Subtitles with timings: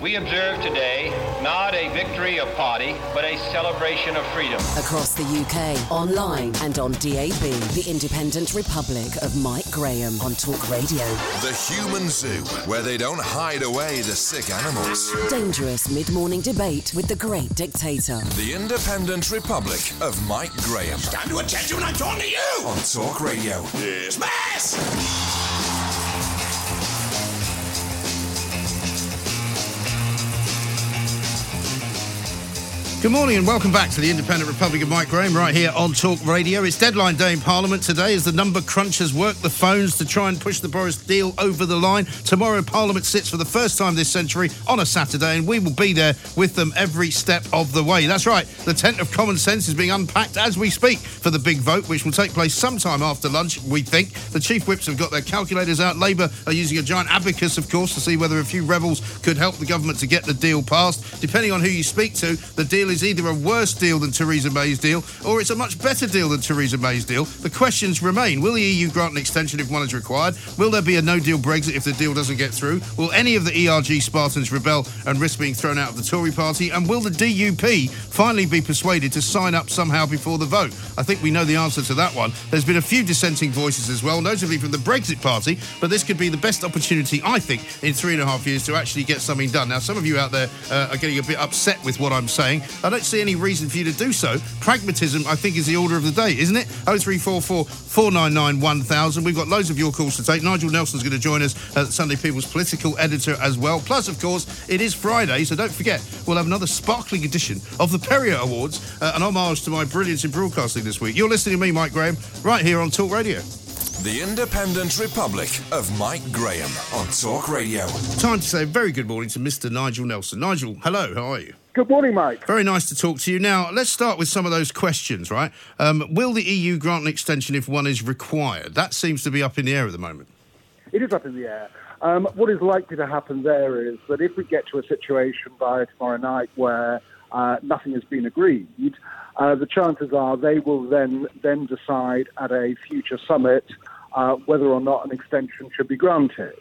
[0.00, 1.10] We observe today
[1.42, 4.58] not a victory of party, but a celebration of freedom.
[4.78, 7.38] Across the UK, online and on DAB,
[7.74, 11.04] the Independent Republic of Mike Graham on Talk Radio.
[11.42, 15.12] The Human Zoo, where they don't hide away the sick animals.
[15.28, 18.20] Dangerous mid-morning debate with the great dictator.
[18.36, 20.98] The Independent Republic of Mike Graham.
[20.98, 22.64] Stand to attention when I'm talking to you!
[22.64, 23.60] On Talk Radio.
[23.74, 25.69] Yes, mass!
[33.00, 35.94] Good morning and welcome back to the Independent Republic of Mike Graham right here on
[35.94, 36.64] Talk Radio.
[36.64, 40.28] It's deadline day in Parliament today as the number crunchers work the phones to try
[40.28, 42.04] and push the Boris deal over the line.
[42.26, 45.72] Tomorrow, Parliament sits for the first time this century on a Saturday and we will
[45.72, 48.04] be there with them every step of the way.
[48.04, 51.38] That's right, the tent of common sense is being unpacked as we speak for the
[51.38, 54.12] big vote, which will take place sometime after lunch, we think.
[54.32, 55.96] The chief whips have got their calculators out.
[55.96, 59.38] Labour are using a giant abacus, of course, to see whether a few rebels could
[59.38, 61.22] help the government to get the deal passed.
[61.22, 64.50] Depending on who you speak to, the deal is either a worse deal than Theresa
[64.50, 67.24] May's deal or it's a much better deal than Theresa May's deal.
[67.24, 68.40] The questions remain.
[68.40, 70.36] Will the EU grant an extension if one is required?
[70.58, 72.80] Will there be a no deal Brexit if the deal doesn't get through?
[72.96, 76.32] Will any of the ERG Spartans rebel and risk being thrown out of the Tory
[76.32, 76.70] party?
[76.70, 80.72] And will the DUP finally be persuaded to sign up somehow before the vote?
[80.98, 82.32] I think we know the answer to that one.
[82.50, 86.04] There's been a few dissenting voices as well, notably from the Brexit Party, but this
[86.04, 89.04] could be the best opportunity, I think, in three and a half years to actually
[89.04, 89.68] get something done.
[89.68, 92.28] Now, some of you out there uh, are getting a bit upset with what I'm
[92.28, 92.62] saying.
[92.82, 94.38] I don't see any reason for you to do so.
[94.60, 96.66] Pragmatism, I think, is the order of the day, isn't it?
[96.66, 99.24] 0344 499 1000.
[99.24, 100.42] We've got loads of your calls to take.
[100.42, 103.80] Nigel Nelson's going to join us as Sunday People's political editor as well.
[103.80, 107.92] Plus, of course, it is Friday, so don't forget, we'll have another sparkling edition of
[107.92, 111.16] the Perrier Awards, uh, an homage to my brilliance in broadcasting this week.
[111.16, 113.40] You're listening to me, Mike Graham, right here on Talk Radio.
[114.02, 117.86] The Independent Republic of Mike Graham on Talk Radio.
[118.18, 119.70] Time to say a very good morning to Mr.
[119.70, 120.40] Nigel Nelson.
[120.40, 121.52] Nigel, hello, how are you?
[121.72, 122.44] Good morning, Mike.
[122.48, 123.38] Very nice to talk to you.
[123.38, 125.52] Now, let's start with some of those questions, right?
[125.78, 128.74] Um, will the EU grant an extension if one is required?
[128.74, 130.28] That seems to be up in the air at the moment.
[130.90, 131.70] It is up in the air.
[132.02, 135.52] Um, what is likely to happen there is that if we get to a situation
[135.60, 137.00] by tomorrow night where
[137.30, 138.66] uh, nothing has been agreed,
[139.36, 143.64] uh, the chances are they will then then decide at a future summit
[144.16, 146.54] uh, whether or not an extension should be granted.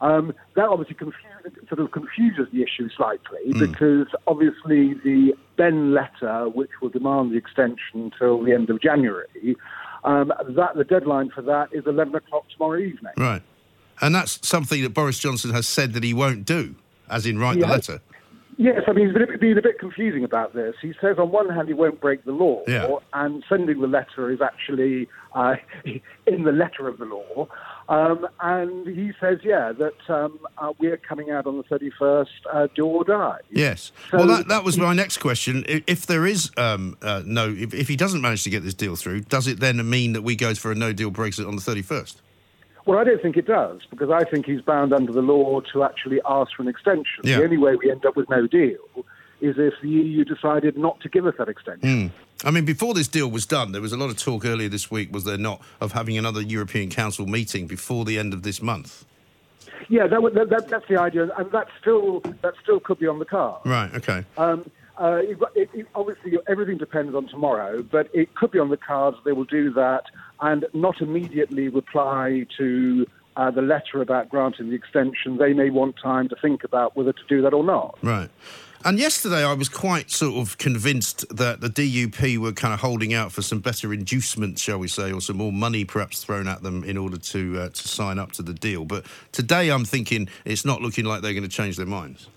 [0.00, 1.29] Um, that obviously confuse,
[1.68, 7.36] sort of confuses the issue slightly because obviously the Benn letter, which will demand the
[7.36, 9.56] extension till the end of January,
[10.04, 13.12] um, that the deadline for that is 11 o'clock tomorrow evening.
[13.16, 13.42] Right.
[14.00, 16.74] And that's something that Boris Johnson has said that he won't do,
[17.08, 18.00] as in write the letter.
[18.56, 20.74] Yes, I mean, he's been, been a bit confusing about this.
[20.82, 22.96] He says on one hand he won't break the law, Yeah.
[23.14, 25.54] and sending the letter is actually uh,
[26.26, 27.48] in the letter of the law.
[27.90, 32.68] Um, and he says, yeah, that um, uh, we're coming out on the 31st, uh,
[32.72, 33.40] do or die.
[33.50, 33.90] Yes.
[34.12, 35.64] So- well, that, that was my next question.
[35.66, 38.94] If there is um, uh, no, if, if he doesn't manage to get this deal
[38.94, 41.62] through, does it then mean that we go for a no deal Brexit on the
[41.62, 42.14] 31st?
[42.86, 45.82] Well, I don't think it does, because I think he's bound under the law to
[45.82, 47.24] actually ask for an extension.
[47.24, 47.38] Yeah.
[47.38, 48.78] The only way we end up with no deal
[49.40, 52.12] is if the EU decided not to give us that extension.
[52.44, 54.90] I mean, before this deal was done, there was a lot of talk earlier this
[54.90, 58.62] week, was there not, of having another European Council meeting before the end of this
[58.62, 59.04] month?
[59.88, 63.18] Yeah, that, that, that, that's the idea, and that still that still could be on
[63.18, 63.60] the card.
[63.64, 64.24] Right, okay.
[64.38, 68.76] Um, uh, it, it, obviously, everything depends on tomorrow, but it could be on the
[68.76, 69.16] cards.
[69.24, 70.04] They will do that
[70.40, 75.38] and not immediately reply to uh, the letter about granting the extension.
[75.38, 77.98] They may want time to think about whether to do that or not.
[78.02, 78.28] Right.
[78.82, 83.12] And yesterday, I was quite sort of convinced that the DUP were kind of holding
[83.12, 86.62] out for some better inducements, shall we say, or some more money perhaps thrown at
[86.62, 88.86] them in order to uh, to sign up to the deal.
[88.86, 92.28] But today, I'm thinking it's not looking like they're going to change their minds.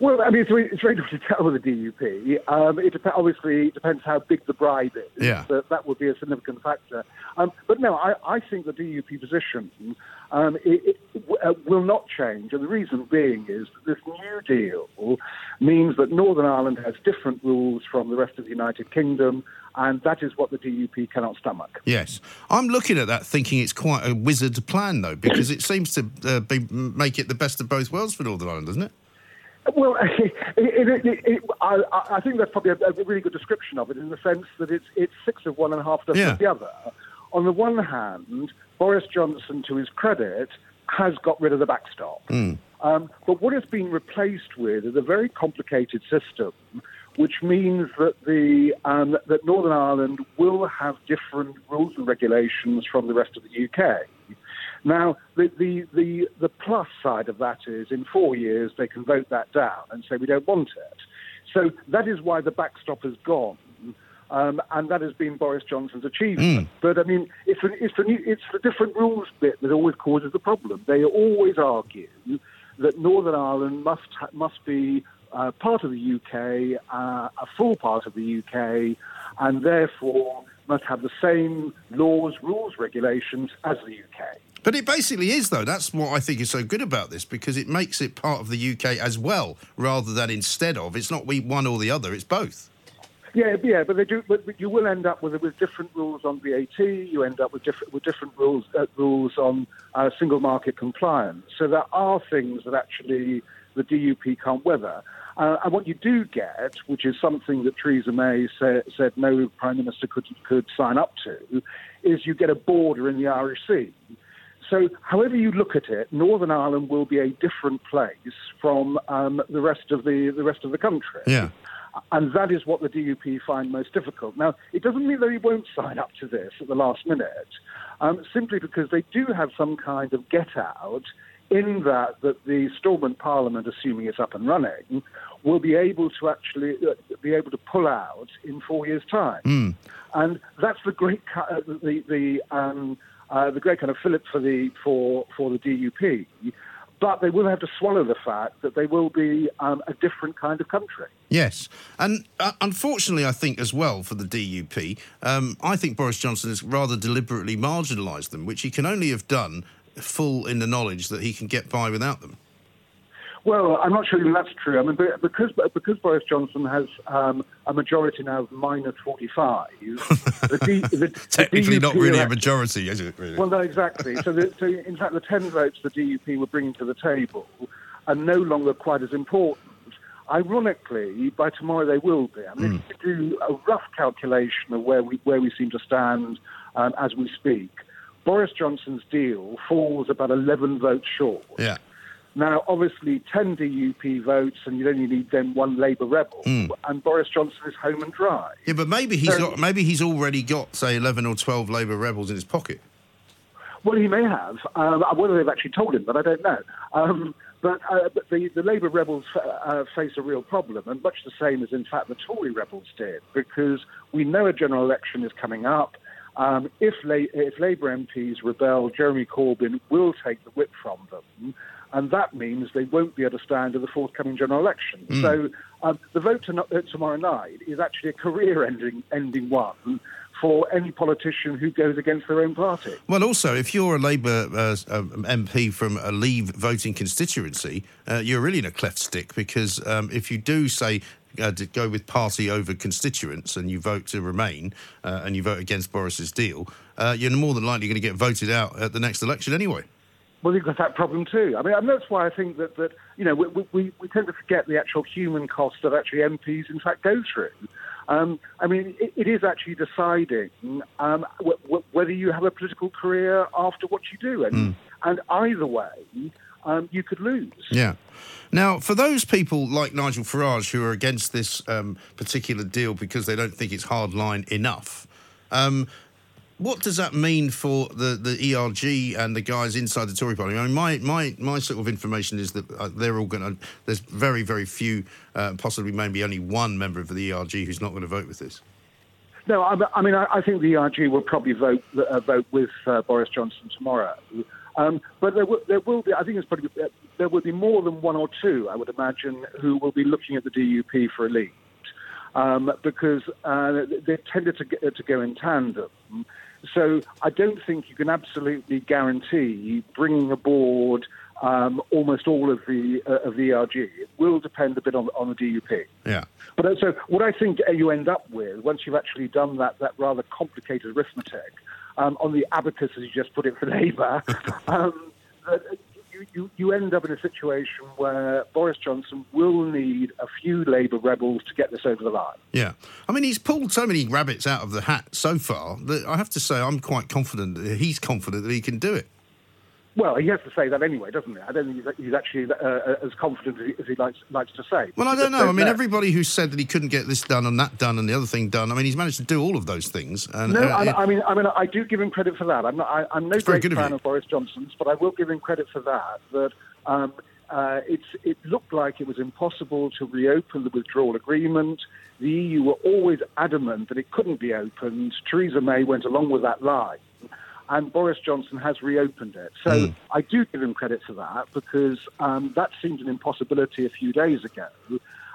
[0.00, 2.48] Well, I mean, it's very, it's very difficult to tell with the DUP.
[2.48, 5.10] Um, it dep- obviously depends how big the bribe is.
[5.24, 5.44] Yeah.
[5.48, 7.04] That, that would be a significant factor.
[7.36, 9.70] Um, but no, I, I think the DUP position
[10.30, 12.52] um, it, it uh, will not change.
[12.52, 15.18] And the reason being is that this new deal
[15.60, 19.42] means that Northern Ireland has different rules from the rest of the United Kingdom,
[19.74, 21.80] and that is what the DUP cannot stomach.
[21.84, 25.92] Yes, I'm looking at that thinking it's quite a wizard plan, though, because it seems
[25.94, 28.92] to uh, be, make it the best of both worlds for Northern Ireland, doesn't it?
[29.74, 33.90] Well, it, it, it, I, I, think that's probably a, a, really good description of
[33.90, 36.32] it in the sense that it's, it's six of one and a half dozen Yeah.
[36.32, 36.70] of the other.
[37.32, 40.48] On the one hand, Boris Johnson, to his credit,
[40.86, 42.22] has got rid of the backstop.
[42.80, 46.52] Um, but what it's been replaced with is a very complicated system,
[47.16, 53.08] which means that the um, that Northern Ireland will have different rules and regulations from
[53.08, 54.06] the rest of the UK.
[54.84, 59.04] Now, the, the, the, the plus side of that is in four years they can
[59.04, 60.98] vote that down and say we don't want it.
[61.52, 63.58] So that is why the backstop has gone.
[64.30, 66.68] Um, and that has been Boris Johnson's achievement.
[66.82, 70.32] But I mean, it's the, it's, the, it's the different rules bit that always causes
[70.32, 70.84] the problem.
[70.86, 72.08] They always argue
[72.78, 75.02] that Northern Ireland must ha- must be
[75.32, 78.96] uh, part of the UK, uh, a full part of the UK,
[79.40, 84.38] and therefore must have the same laws, rules, regulations as the UK.
[84.68, 85.64] But it basically is, though.
[85.64, 88.50] That's what I think is so good about this because it makes it part of
[88.50, 90.94] the UK as well, rather than instead of.
[90.94, 92.68] It's not we one or the other; it's both.
[93.32, 94.22] Yeah, yeah, but they do.
[94.28, 96.78] But you will end up with with different rules on VAT.
[96.78, 101.46] You end up with different with different rules uh, rules on uh, single market compliance.
[101.58, 103.42] So there are things that actually
[103.74, 105.02] the DUP can't weather.
[105.38, 109.48] Uh, and what you do get, which is something that Theresa May sa- said no
[109.56, 111.62] prime minister could could sign up to,
[112.02, 113.94] is you get a border in the Irish Sea.
[114.70, 118.16] So, however you look at it, Northern Ireland will be a different place
[118.60, 121.22] from um, the rest of the the rest of the country.
[121.26, 121.50] Yeah.
[122.12, 124.36] And that is what the DUP find most difficult.
[124.36, 127.48] Now, it doesn't mean that they won't sign up to this at the last minute,
[128.00, 131.02] um, simply because they do have some kind of get out
[131.50, 135.02] in that, that the Stormont Parliament, assuming it's up and running,
[135.42, 139.40] will be able to actually uh, be able to pull out in four years' time.
[140.14, 142.98] And that's the great, uh, the, the, um,
[143.30, 146.26] uh, the great kind of fillip for the, for, for the DUP.
[147.00, 150.36] But they will have to swallow the fact that they will be um, a different
[150.36, 151.06] kind of country.
[151.28, 156.18] Yes, and uh, unfortunately, I think as well for the DUP, um, I think Boris
[156.18, 159.64] Johnson has rather deliberately marginalised them, which he can only have done
[159.94, 162.36] full in the knowledge that he can get by without them.
[163.44, 164.78] Well, I'm not sure even that's true.
[164.78, 170.58] I mean, because because Boris Johnson has um, a majority now of minus 45, the,
[170.64, 173.14] D, the, the Technically, not really a majority, is it?
[173.18, 173.36] Really?
[173.36, 174.16] Well, no, exactly.
[174.16, 177.46] So, the, so in fact, the 10 votes the DUP were bringing to the table
[178.06, 179.64] are no longer quite as important.
[180.30, 182.42] Ironically, by tomorrow they will be.
[182.46, 185.78] I mean, if you do a rough calculation of where we where we seem to
[185.78, 186.38] stand
[186.76, 187.70] um, as we speak,
[188.24, 191.44] Boris Johnson's deal falls about 11 votes short.
[191.58, 191.78] yeah.
[192.38, 197.28] Now, obviously, 10 DUP votes, and you only need then one Labour rebel, and Boris
[197.28, 198.52] Johnson is home and dry.
[198.64, 201.96] Yeah, but maybe he's So- got, maybe he's already got say eleven or twelve Labour
[201.96, 202.80] rebels in his pocket.
[203.82, 204.56] Well, he may have.
[204.76, 206.58] Um, whether they've actually told him, but I don't know.
[206.92, 211.16] Um, but, uh, but the, the Labour rebels uh, face a real problem, and much
[211.24, 213.80] the same as, in fact, the Tory rebels did, because
[214.12, 215.96] we know a general election is coming up.
[216.36, 221.54] Um, if, La- if Labour MPs rebel, Jeremy Corbyn will take the whip from them,
[221.92, 225.06] and that means they won't be able to stand in the forthcoming general election.
[225.22, 225.48] So
[225.82, 230.00] um, the vote to, uh, tomorrow night is actually a career-ending ending one
[230.40, 232.94] for any politician who goes against their own party.
[233.08, 238.16] Well, also, if you're a Labour uh, um, MP from a Leave voting constituency, uh,
[238.16, 241.00] you're really in a cleft stick because um, if you do say
[241.40, 244.72] uh, to go with party over constituents and you vote to remain
[245.04, 248.14] uh, and you vote against Boris's deal, uh, you're more than likely going to get
[248.14, 249.82] voted out at the next election anyway.
[250.42, 251.56] Well, you've got that problem too.
[251.58, 254.28] I mean, and that's why I think that, that you know, we, we, we tend
[254.28, 257.50] to forget the actual human cost that actually MPs, in fact, go through.
[258.08, 260.50] Um, I mean, it, it is actually deciding
[260.98, 264.44] um, w- w- whether you have a political career after what you do.
[264.44, 266.32] And, and either way,
[266.64, 267.52] um, you could lose.
[267.70, 267.94] Yeah.
[268.52, 273.26] Now, for those people like Nigel Farage who are against this um, particular deal because
[273.26, 275.06] they don't think it's hard line enough,
[275.50, 275.88] um,
[276.58, 280.56] what does that mean for the, the ERG and the guys inside the Tory party?
[280.56, 283.66] I mean, my, my, my sort of information is that uh, they're all going to.
[283.86, 287.90] There's very very few, uh, possibly maybe only one member of the ERG who's not
[287.90, 288.60] going to vote with this.
[289.46, 292.70] No, I, I mean, I, I, think the ERG will probably vote uh, vote with
[292.86, 294.14] uh, Boris Johnson tomorrow.
[294.76, 296.88] Um, but there, w- there will be, I think it's probably, uh,
[297.18, 300.36] there will be more than one or two, I would imagine, who will be looking
[300.36, 301.50] at the DUP for a lead.
[302.34, 303.72] Um, because uh,
[304.06, 305.88] they tended to, get, to go in tandem.
[306.74, 311.06] So I don't think you can absolutely guarantee bringing aboard
[311.40, 313.76] um, almost all of the uh, of the ERG.
[313.76, 315.86] It will depend a bit on, on the DUP.
[316.04, 316.24] Yeah.
[316.56, 319.78] But uh, so what I think you end up with once you've actually done that
[319.78, 321.52] that rather complicated arithmetic
[321.96, 324.22] um, on the abacus, as you just put it for Labour.
[324.68, 325.12] um,
[325.46, 325.58] uh,
[326.18, 330.64] you, you, you end up in a situation where Boris Johnson will need a few
[330.64, 332.36] Labour rebels to get this over the line.
[332.52, 332.72] Yeah.
[333.08, 336.16] I mean, he's pulled so many rabbits out of the hat so far that I
[336.16, 339.08] have to say I'm quite confident that he's confident that he can do it.
[339.98, 341.40] Well, he has to say that anyway, doesn't he?
[341.40, 344.52] I don't think he's, actually uh, uh, as confident as he, as he, likes, likes
[344.52, 344.92] to say.
[344.94, 345.48] Well, I don't know.
[345.48, 348.08] I mean, everybody who said that he couldn't get this done and that done and
[348.08, 350.28] the other thing done, I mean, he's managed to do all of those things.
[350.32, 352.64] And, no, uh, I, I, mean, I mean, I do give him credit for that.
[352.64, 355.30] I'm, not, I, am no great fan of, of, Boris Johnson's, but I will give
[355.30, 356.20] him credit for that.
[356.30, 356.52] That
[356.86, 357.12] um,
[357.50, 361.80] uh, it looked like it was impossible to reopen the withdrawal agreement.
[362.20, 365.12] The EU were always adamant that it couldn't be opened.
[365.28, 366.98] Theresa May went along with that line
[367.70, 369.52] and Boris Johnson has reopened it.
[369.62, 369.94] So mm.
[370.10, 374.12] I do give him credit for that because um, that seemed an impossibility a few
[374.12, 374.68] days ago.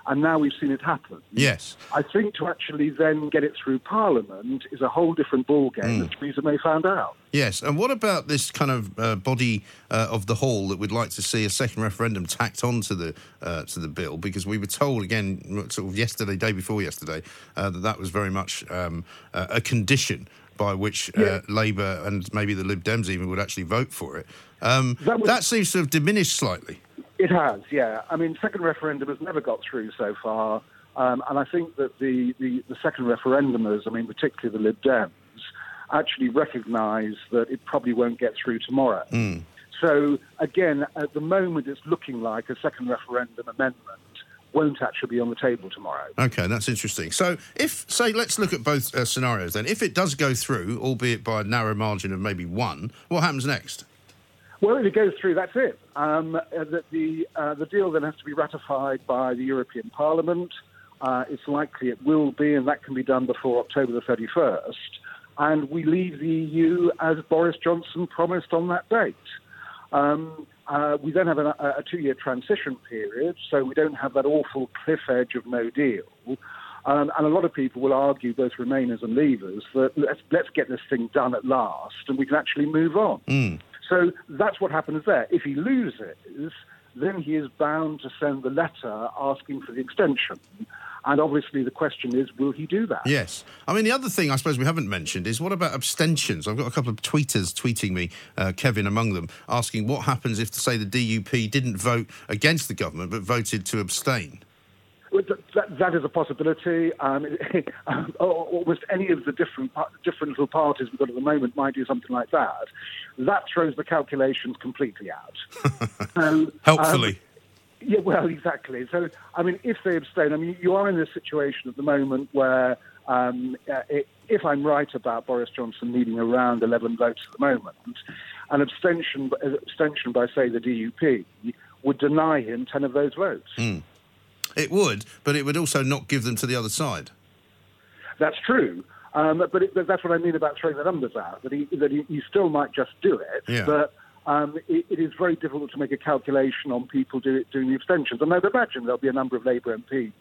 [0.05, 1.21] And now we've seen it happen.
[1.31, 1.77] Yes.
[1.93, 5.99] I think to actually then get it through Parliament is a whole different ballgame mm.
[6.01, 7.15] that Theresa May found out.
[7.31, 7.61] Yes.
[7.61, 11.11] And what about this kind of uh, body uh, of the hall that would like
[11.11, 14.17] to see a second referendum tacked onto the uh, to the bill?
[14.17, 17.21] Because we were told again, sort of yesterday, day before yesterday,
[17.55, 20.27] uh, that that was very much um, a condition
[20.63, 21.41] by which uh, yeah.
[21.49, 24.25] Labour and maybe the Lib Dems even would actually vote for it.
[24.61, 26.79] Um, that, was, that, seems to have diminished slightly.
[27.19, 28.01] It has, yeah.
[28.09, 30.61] I mean, second referendum has never got through so far,
[30.95, 34.81] um, and I think that the, the, the second referendumers, I mean, particularly the Lib
[34.81, 35.11] Dems,
[35.91, 39.03] actually recognise that it probably won't get through tomorrow.
[39.11, 39.43] Mm.
[39.81, 43.99] So again, at the moment, it's looking like a second referendum amendment
[44.53, 46.07] won't actually be on the table tomorrow.
[46.17, 47.11] Okay, that's interesting.
[47.11, 49.65] So, if, say, let's look at both uh, scenarios then.
[49.65, 53.45] If it does go through, albeit by a narrow margin of maybe one, what happens
[53.45, 53.85] next?
[54.61, 55.77] Well, if it goes through, that's it.
[55.95, 59.89] Um, uh, the, the, uh, the deal then has to be ratified by the European
[59.89, 60.51] Parliament.
[61.01, 64.71] Uh, it's likely it will be, and that can be done before October the 31st.
[65.37, 69.15] And we leave the EU as Boris Johnson promised on that date.
[69.91, 74.13] Um, uh, we then have a, a two year transition period, so we don't have
[74.13, 76.03] that awful cliff edge of no deal.
[76.85, 80.49] Um, and a lot of people will argue, both Remainers and Leavers, that let's, let's
[80.53, 83.21] get this thing done at last and we can actually move on.
[83.27, 83.59] Mm.
[83.89, 85.27] So that's what happens there.
[85.29, 86.51] If he loses,
[86.95, 90.39] then he is bound to send the letter asking for the extension.
[91.05, 93.01] And obviously, the question is, will he do that?
[93.05, 93.43] Yes.
[93.67, 96.47] I mean, the other thing I suppose we haven't mentioned is what about abstentions?
[96.47, 100.39] I've got a couple of tweeters tweeting me, uh, Kevin among them, asking what happens
[100.39, 104.43] if, say, the DUP didn't vote against the government but voted to abstain?
[105.11, 106.91] That, that is a possibility.
[106.99, 107.37] Um,
[107.87, 109.71] um, almost any of the different
[110.03, 112.65] different little parties we've got at the moment might do something like that.
[113.19, 116.09] That throws the calculations completely out.
[116.15, 117.19] um, Helpfully.
[117.85, 118.87] Yeah, well, exactly.
[118.91, 121.83] So, I mean, if they abstain, I mean, you are in this situation at the
[121.83, 127.21] moment where, um, uh, it, if I'm right about Boris Johnson needing around 11 votes
[127.25, 127.75] at the moment,
[128.49, 131.25] an abstention, abstention by, say, the DUP
[131.83, 133.49] would deny him 10 of those votes.
[133.57, 133.81] Mm.
[134.55, 137.11] It would, but it would also not give them to the other side.
[138.19, 138.83] That's true.
[139.13, 141.65] Um, but, it, but, that's what I mean about throwing the numbers out, that he,
[141.75, 143.65] that he, he still might just do it, yeah.
[143.65, 143.93] but
[144.25, 147.75] um, it, it is very difficult to make a calculation on people do, doing the
[147.75, 148.21] abstentions.
[148.21, 150.13] And I'd imagine there'll be a number of Labour MPs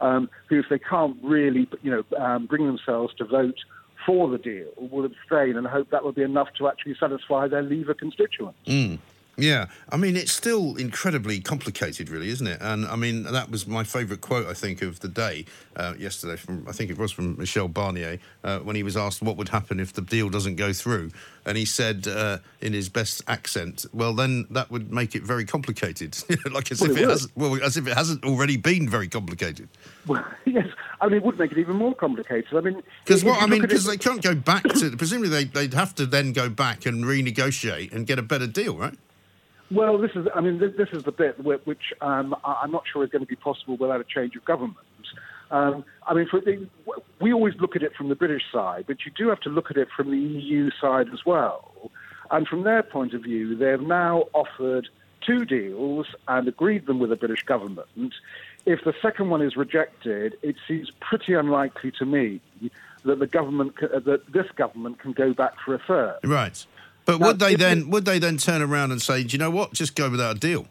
[0.00, 3.58] um, who, if they can't really, you know, um, bring themselves to vote
[4.04, 7.62] for the deal, will abstain and hope that will be enough to actually satisfy their
[7.62, 8.58] Leaver constituents.
[8.66, 8.98] Mm.
[9.38, 12.58] Yeah, I mean, it's still incredibly complicated, really, isn't it?
[12.60, 16.36] And I mean, that was my favourite quote, I think, of the day uh, yesterday.
[16.36, 19.48] From I think it was from Michel Barnier uh, when he was asked what would
[19.48, 21.12] happen if the deal doesn't go through,
[21.44, 25.44] and he said uh, in his best accent, "Well, then that would make it very
[25.44, 26.16] complicated,
[26.52, 29.08] like as well, if it, it hasn't, well, as if it hasn't already been very
[29.08, 29.68] complicated."
[30.06, 30.66] Well, yes,
[31.00, 32.54] I mean, it would make it even more complicated.
[32.54, 35.74] I mean, because what I mean, because they can't go back to presumably they, they'd
[35.74, 38.98] have to then go back and renegotiate and get a better deal, right?
[39.72, 43.04] Well, this is, I mean, this, this is the bit which um, I'm not sure
[43.04, 44.76] is going to be possible without a change of government.
[45.52, 46.66] Um, I mean, for the,
[47.20, 49.70] we always look at it from the British side, but you do have to look
[49.70, 51.90] at it from the EU side as well.
[52.30, 54.88] And from their point of view, they have now offered
[55.24, 58.14] two deals and agreed them with the British government.
[58.64, 62.40] If the second one is rejected, it seems pretty unlikely to me
[63.04, 66.18] that the government, uh, that this government can go back for a third.
[66.24, 66.64] Right.
[67.04, 69.38] But Now, would they then it- would they then turn around and say, do you
[69.38, 69.74] know what?
[69.74, 70.66] Just go without a deal.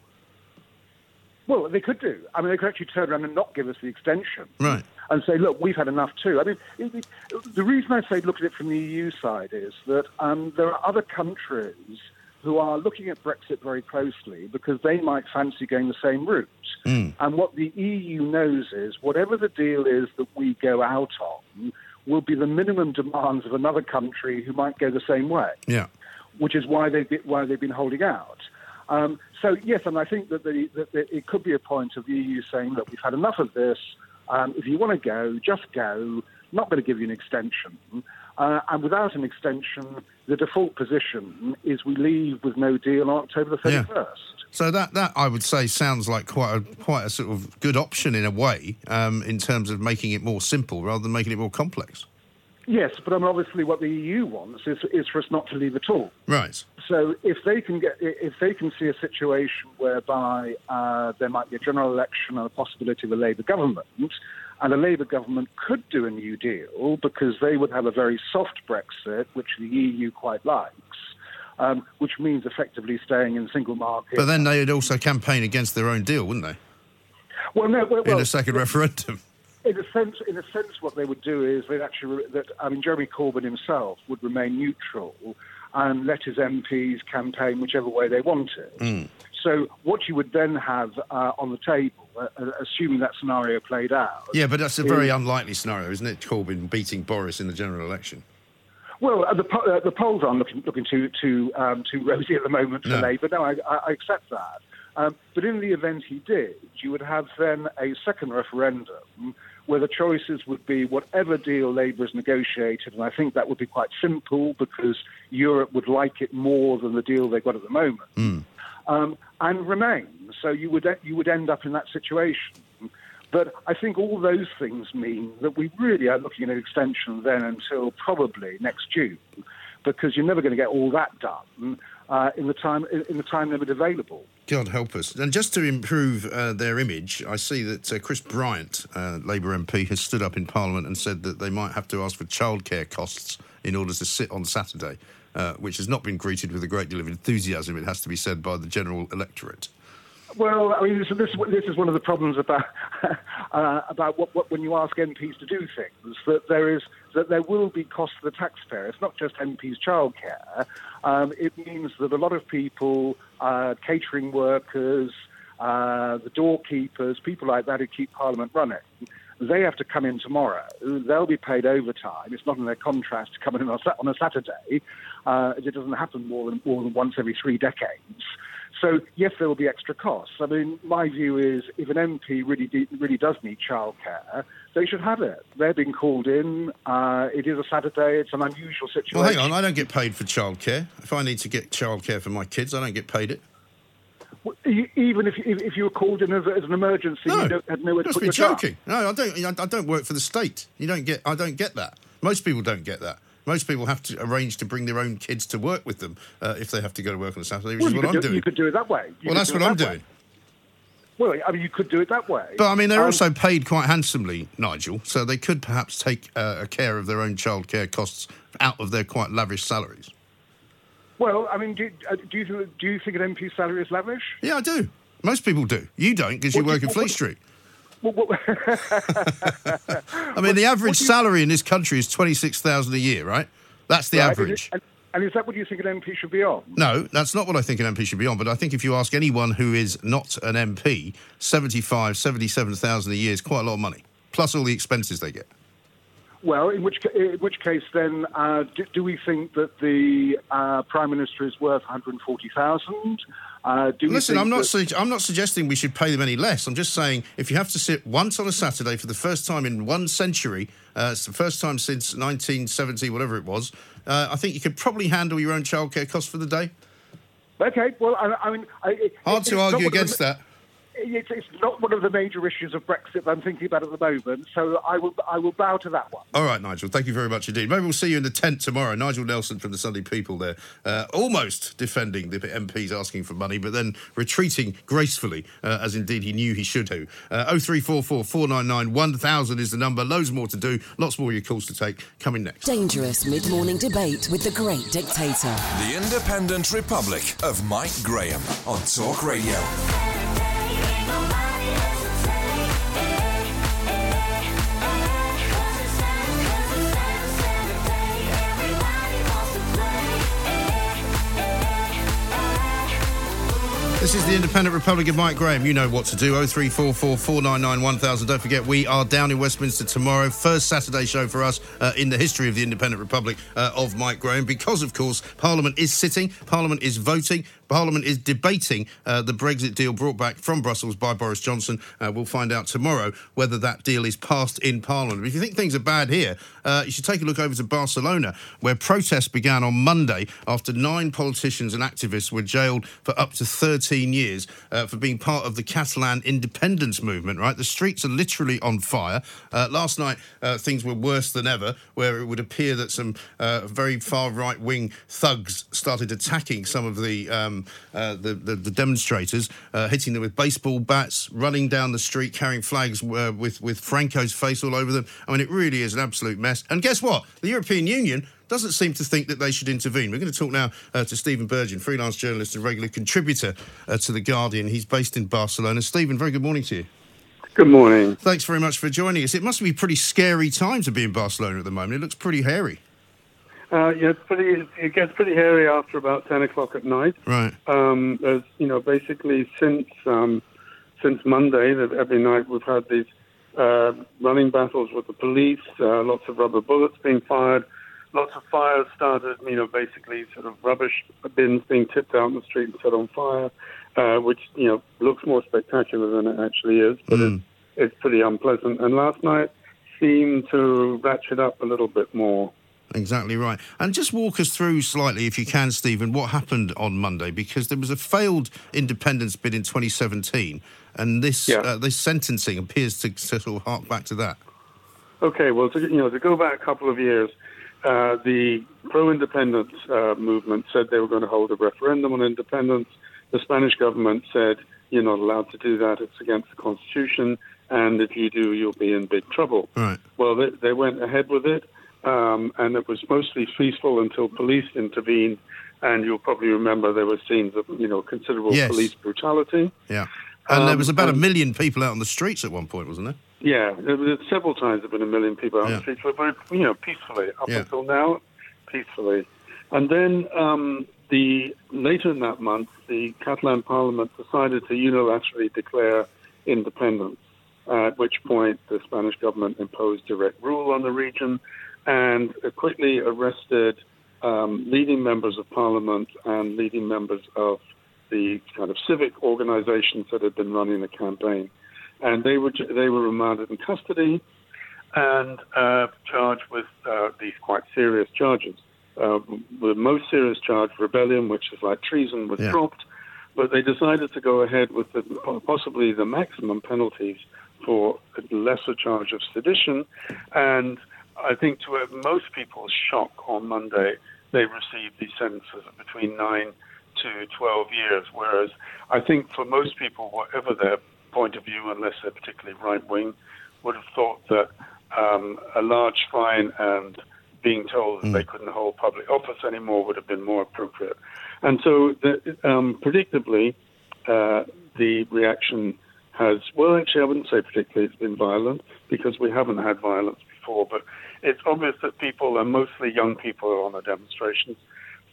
[1.46, 2.20] Well, they could do.
[2.34, 4.48] I mean, they could actually turn around and not give us the extension.
[4.60, 4.84] Right.
[5.10, 6.40] And say, look, we've had enough too.
[6.40, 7.06] I mean, it, it,
[7.54, 10.72] the reason I say look at it from the EU side is that um, there
[10.72, 11.98] are other countries
[12.42, 16.48] who are looking at Brexit very closely because they might fancy going the same route.
[16.84, 21.72] And what the EU knows is whatever the deal is that we go out on
[22.06, 25.86] will be the minimum demands of another country who might go the same way Yeah.
[26.38, 28.38] which is why they've been, why they've been holding out.
[28.88, 31.92] Um, so yes, and I think that, the, that the, it could be a point
[31.96, 33.78] of the EU saying, look, we've had enough of this.
[34.28, 36.22] Um, if you want to go, just go.
[36.54, 37.78] Not going to give you an extension.
[38.36, 43.22] Uh, and without an extension, the default position is we leave with no deal on
[43.22, 43.84] October the Yeah.
[43.84, 44.06] 31st.
[44.50, 47.74] So that, that I would say sounds like quite a quite a sort of good
[47.74, 51.32] option in a way, um, in terms of making it more simple rather than making
[51.32, 52.04] it more complex.
[52.66, 55.56] Yes, but I mean, obviously what the EU wants is, is for us not to
[55.56, 56.12] leave at all.
[56.28, 56.62] Right.
[56.88, 61.50] So if they can get, if they can see a situation whereby uh, there might
[61.50, 63.86] be a general election and a possibility of a Labour government,
[64.60, 68.20] and a Labour government could do a new deal because they would have a very
[68.32, 70.72] soft Brexit, which the EU quite likes,
[71.58, 74.16] um, which means effectively staying in the single market.
[74.16, 76.56] But then they'd also campaign against their own deal, wouldn't they?
[77.54, 79.20] well, no, well, In a second referendum.
[79.64, 82.68] In a sense, in a sense, what they would do is they'd actually that I
[82.68, 85.14] mean, Jeremy Corbyn himself would remain neutral
[85.74, 89.08] and let his MPs campaign whichever way they wanted.
[89.42, 93.58] So what you would then have uh, on the table, uh, uh, assuming that scenario
[93.58, 96.20] played out, Yeah, but that's a very is- unlikely scenario, isn't it?
[96.20, 98.22] Corbyn beating Boris in the general election.
[99.00, 102.36] Well, uh, the, po- uh, the polls aren't looking, looking too too um, too rosy
[102.36, 103.00] at the moment for No.
[103.00, 103.28] Labour.
[103.32, 104.60] No, I I accept that.
[104.96, 109.34] Um, but in the event he did, you would have then a second referendum
[109.66, 113.58] where the choices would be whatever deal Labour has negotiated, and I think that would
[113.58, 114.96] be quite simple because
[115.30, 118.00] Europe would like it more than the deal they've got at the moment,
[118.86, 120.32] um, and remain.
[120.42, 122.54] So you would you would end up in that situation.
[123.30, 127.22] But I think all those things mean that we really are looking at an extension
[127.22, 129.16] then until probably next June,
[129.84, 131.78] because you're never going to get all that done
[132.10, 134.26] uh, in the time in, in the time limit available.
[134.46, 135.14] God help us.
[135.14, 139.56] And just to improve uh, their image, I see that uh, Chris Bryant, uh, Labour
[139.56, 142.24] MP, has stood up in Parliament and said that they might have to ask for
[142.24, 144.98] childcare costs in order to sit on Saturday,
[145.34, 148.08] uh, which has not been greeted with a great deal of enthusiasm, it has to
[148.08, 149.68] be said, by the general electorate.
[150.36, 152.64] Well, I mean, this, this, this is one of the problems about
[153.52, 156.82] uh, about what, what, when you ask MPs to do things that there is
[157.14, 158.86] that there will be cost to the taxpayer.
[158.86, 160.66] It's not just MPs' childcare.
[161.04, 165.12] Um, it means that a lot of people, uh, catering workers,
[165.60, 168.78] uh, the doorkeepers, people like that who keep Parliament running,
[169.40, 170.64] they have to come in tomorrow.
[170.80, 172.32] They'll be paid overtime.
[172.32, 174.82] It's not in their contract to come in on a, Saturday.
[175.26, 178.22] Uh, it doesn't happen more than more than once every three decades.
[178.82, 180.34] So yes, there will be extra costs.
[180.40, 184.42] I mean, my view is if an MP really de- really does need childcare,
[184.74, 185.46] they should have it.
[185.56, 186.72] They're being called in.
[186.84, 188.18] Uh, it is a Saturday.
[188.18, 189.18] It's an unusual situation.
[189.18, 190.88] Well, hang on, I don't get paid for childcare.
[190.98, 193.40] If I need to get childcare for my kids, I don't get paid it.
[194.96, 197.68] Even if, if if you were called in as, as an emergency, No, you don't
[197.70, 198.76] have nowhere to must put be your joking.
[198.86, 199.60] No, I don't.
[199.60, 200.66] I don't work for the state.
[200.78, 201.22] You don't get.
[201.24, 202.00] I don't get that.
[202.20, 203.20] Most people don't get that.
[203.46, 206.54] Most people have to arrange to bring their own kids to work with them uh,
[206.58, 208.12] if they have to go to work on a Saturday, which Well, is what I'm
[208.12, 208.34] do, doing.
[208.34, 209.10] you could do it that way.
[209.20, 209.74] You well, that's what I'm way.
[209.76, 210.02] doing.
[211.18, 212.46] Well, I mean, you could do it that way.
[212.56, 215.00] But I mean, they're Um, also paid quite handsomely, Nigel.
[215.04, 218.28] So they could perhaps take uh, a care of their own childcare costs
[218.60, 220.08] out of their quite lavish salaries.
[221.18, 224.22] Well, I mean, do, uh, do you do you think an MP's salary is lavish?
[224.40, 224.88] Yeah, I do.
[225.22, 225.86] Most people do.
[225.96, 227.38] You don't because you do work you- in Fleet Street.
[227.38, 227.46] What,
[228.02, 228.08] I
[230.40, 233.48] mean, the average salary in this country is twenty six thousand a year, right?
[233.88, 234.70] That's the Right, average.
[234.72, 234.82] And,
[235.14, 236.62] and is that what you think an MP should be on?
[236.76, 238.38] No, that's not what I think an MP should be on.
[238.38, 243.14] But I think if you ask anyone who is not an MP, 75, 77,000 a
[243.14, 245.46] year is quite a lot of money, plus all the expenses they get.
[246.42, 250.82] Well, in which in which case then uh, do, do we think that the uh,
[250.82, 253.18] prime minister is worth 140,000?
[253.64, 254.58] Uh, do Listen, I'm not.
[254.58, 256.66] that- Su- I'm not suggesting we should pay them any less.
[256.66, 259.46] I'm just saying if you have to sit once on a Saturday for the first
[259.46, 263.70] time in one century, uh, it's the first time since 1970, whatever it was.
[264.04, 266.70] Uh, I think you could probably handle your own childcare costs for the day.
[267.60, 270.40] Okay, well, I, I mean, I, it- Hard to argue against that.
[270.94, 273.90] It's, it's not one of the major issues of Brexit that I'm thinking about at
[273.90, 274.46] the moment.
[274.54, 276.24] So I will I will bow to that one.
[276.34, 276.88] All right, Nigel.
[276.88, 277.68] Thank you very much indeed.
[277.68, 278.94] Maybe we'll see you in the tent tomorrow.
[278.94, 283.58] Nigel Nelson from the Sunday People there, uh, almost defending the MPs asking for money,
[283.58, 287.06] but then retreating gracefully, uh, as indeed he knew he should do.
[287.30, 290.04] Uh, 0344 499 1000 is the number.
[290.04, 290.78] Loads more to do.
[290.98, 292.04] Lots more of your calls to take.
[292.18, 292.66] Coming next.
[292.66, 295.54] Dangerous mid morning debate with the great dictator.
[295.78, 299.58] The Independent Republic of Mike Graham on Talk Radio
[301.12, 301.51] my mind.
[314.02, 315.64] This is the Independent Republic of Mike Graham.
[315.64, 316.32] You know what to do.
[316.32, 318.26] 0344 499 1000.
[318.26, 320.28] Don't forget, we are down in Westminster tomorrow.
[320.28, 323.96] First Saturday show for us uh, in the history of the Independent Republic uh, of
[323.96, 324.44] Mike Graham.
[324.44, 327.44] Because, of course, Parliament is sitting, Parliament is voting.
[327.72, 331.80] Parliament is debating uh, the Brexit deal brought back from Brussels by Boris Johnson.
[332.00, 335.26] Uh, we'll find out tomorrow whether that deal is passed in Parliament.
[335.26, 336.36] If you think things are bad here,
[336.66, 340.74] uh, you should take a look over to Barcelona, where protests began on Monday after
[340.74, 343.46] nine politicians and activists were jailed for up to
[343.92, 347.54] 13 years uh, for being part of the Catalan independence movement, right?
[347.54, 349.20] The streets are literally on fire.
[349.52, 353.14] Uh, last night, uh, things were worse than ever, where it would appear that some
[353.38, 357.28] very far right wing thugs started attacking some of the.
[357.28, 361.98] Um, uh, the, the, the, demonstrators, uh, hitting them with baseball bats, running down the
[361.98, 365.04] street carrying flags uh, with, with Franco's face all over them.
[365.28, 366.64] I mean, it really is an absolute mess.
[366.70, 367.24] And guess what?
[367.42, 370.10] The European Union doesn't seem to think that they should intervene.
[370.10, 373.54] We're going to talk now uh, to Stephen Burgen, freelance journalist and regular contributor
[373.88, 374.68] uh, to The Guardian.
[374.68, 375.80] He's based in Barcelona.
[375.80, 376.86] Stephen, very good morning to you.
[377.54, 378.16] Good morning.
[378.16, 379.34] Thanks very much for joining us.
[379.34, 381.94] It must be a pretty scary time to be in Barcelona at the moment.
[381.94, 382.78] It looks pretty hairy.
[383.72, 384.68] Uh, yeah, it's pretty.
[384.78, 387.14] It gets pretty hairy after about ten o'clock at night.
[387.26, 387.54] Right.
[387.66, 390.42] Um, as you know, basically since um,
[391.02, 393.06] since Monday, that every night we've had these
[393.56, 395.60] uh, running battles with the police.
[395.80, 397.64] Uh, lots of rubber bullets being fired.
[398.14, 399.38] Lots of fires started.
[399.42, 402.92] You know, basically sort of rubbish bins being tipped out in the street and set
[402.92, 403.50] on fire,
[403.96, 407.36] uh, which you know looks more spectacular than it actually is, but mm.
[407.36, 407.44] it's,
[407.76, 408.80] it's pretty unpleasant.
[408.80, 409.50] And last night
[409.98, 412.52] seemed to ratchet up a little bit more.
[412.94, 413.58] Exactly right.
[413.80, 417.68] And just walk us through slightly, if you can, Stephen, what happened on Monday, because
[417.68, 420.60] there was a failed independence bid in 2017,
[420.96, 421.58] and this yeah.
[421.58, 424.36] uh, this sentencing appears to, to sort of hark back to that.
[425.22, 427.30] Okay, well, to, you know, to go back a couple of years,
[427.84, 432.88] uh, the pro-independence uh, movement said they were going to hold a referendum on independence.
[433.30, 434.56] The Spanish government said
[434.90, 437.38] you're not allowed to do that; it's against the constitution,
[437.70, 439.68] and if you do, you'll be in big trouble.
[439.76, 439.98] Right.
[440.16, 441.64] Well, they, they went ahead with it.
[442.04, 445.38] Um, and it was mostly peaceful until police intervened.
[445.82, 448.68] And you'll probably remember there were scenes of you know considerable yes.
[448.68, 449.72] police brutality.
[449.88, 450.06] Yeah,
[450.48, 452.88] and um, there was about a million people out on the streets at one point,
[452.88, 453.16] wasn't there?
[453.42, 455.76] Yeah, there was, several times there have been a million people out yeah.
[455.76, 457.58] on the streets, but you know peacefully up yeah.
[457.58, 458.20] until now,
[458.66, 459.26] peacefully.
[459.72, 466.06] And then um, the later in that month, the Catalan Parliament decided to unilaterally declare
[466.46, 467.18] independence.
[467.68, 471.40] At which point, the Spanish government imposed direct rule on the region
[471.86, 473.78] and quickly arrested
[474.22, 477.60] um, leading members of parliament and leading members of
[478.10, 481.50] the kind of civic organizations that had been running the campaign.
[482.02, 484.20] And they were, they were remanded in custody
[484.94, 488.54] and uh, charged with uh, these quite serious charges.
[488.96, 489.20] Uh,
[489.60, 492.50] the most serious charge, rebellion, which is like treason, was yeah.
[492.50, 492.84] dropped,
[493.34, 495.02] but they decided to go ahead with the,
[495.46, 497.16] possibly the maximum penalties
[497.64, 499.86] for a lesser charge of sedition
[500.34, 500.78] and
[501.16, 503.94] I think to most people's shock on Monday,
[504.32, 506.52] they received these sentences of between nine
[507.02, 508.06] to 12 years.
[508.12, 508.50] Whereas
[508.90, 510.78] I think for most people, whatever their
[511.12, 513.14] point of view, unless they're particularly right wing,
[513.62, 514.48] would have thought that
[514.96, 517.00] um, a large fine and
[517.42, 518.12] being told that mm.
[518.12, 520.96] they couldn't hold public office anymore would have been more appropriate.
[521.42, 523.54] And so, the, um, predictably,
[524.06, 524.44] uh,
[524.78, 525.78] the reaction
[526.12, 530.18] has, well, actually, I wouldn't say particularly it's been violent because we haven't had violence
[530.38, 530.82] before, but
[531.22, 534.56] it's obvious that people, and mostly young people are on the demonstrations,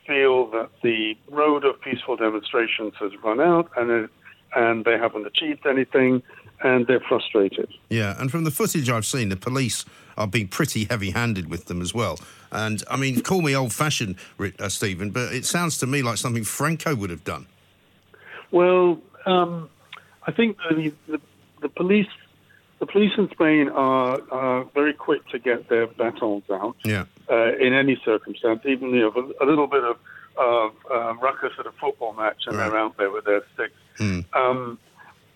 [0.05, 4.09] feel that the road of peaceful demonstrations has run out and, it,
[4.55, 6.23] and they haven't achieved anything
[6.61, 7.69] and they're frustrated.
[7.89, 9.85] Yeah, and from the footage I've seen, the police
[10.17, 12.19] are being pretty heavy handed with them as well.
[12.51, 16.17] And I mean, call me old fashioned, uh, Stephen, but it sounds to me like
[16.17, 17.47] something Franco would have done.
[18.51, 19.69] Well, um,
[20.27, 21.21] I think the, the,
[21.61, 22.07] the police
[22.79, 27.05] the police in Spain are, are very quick to get their batons out yeah.
[27.29, 29.97] uh, in any circumstance, even you know, a, little bit of
[30.37, 32.69] uh, ruckus at a football match and right.
[32.69, 33.73] they're out there with their sticks.
[33.97, 34.25] Mm.
[34.35, 34.79] Um,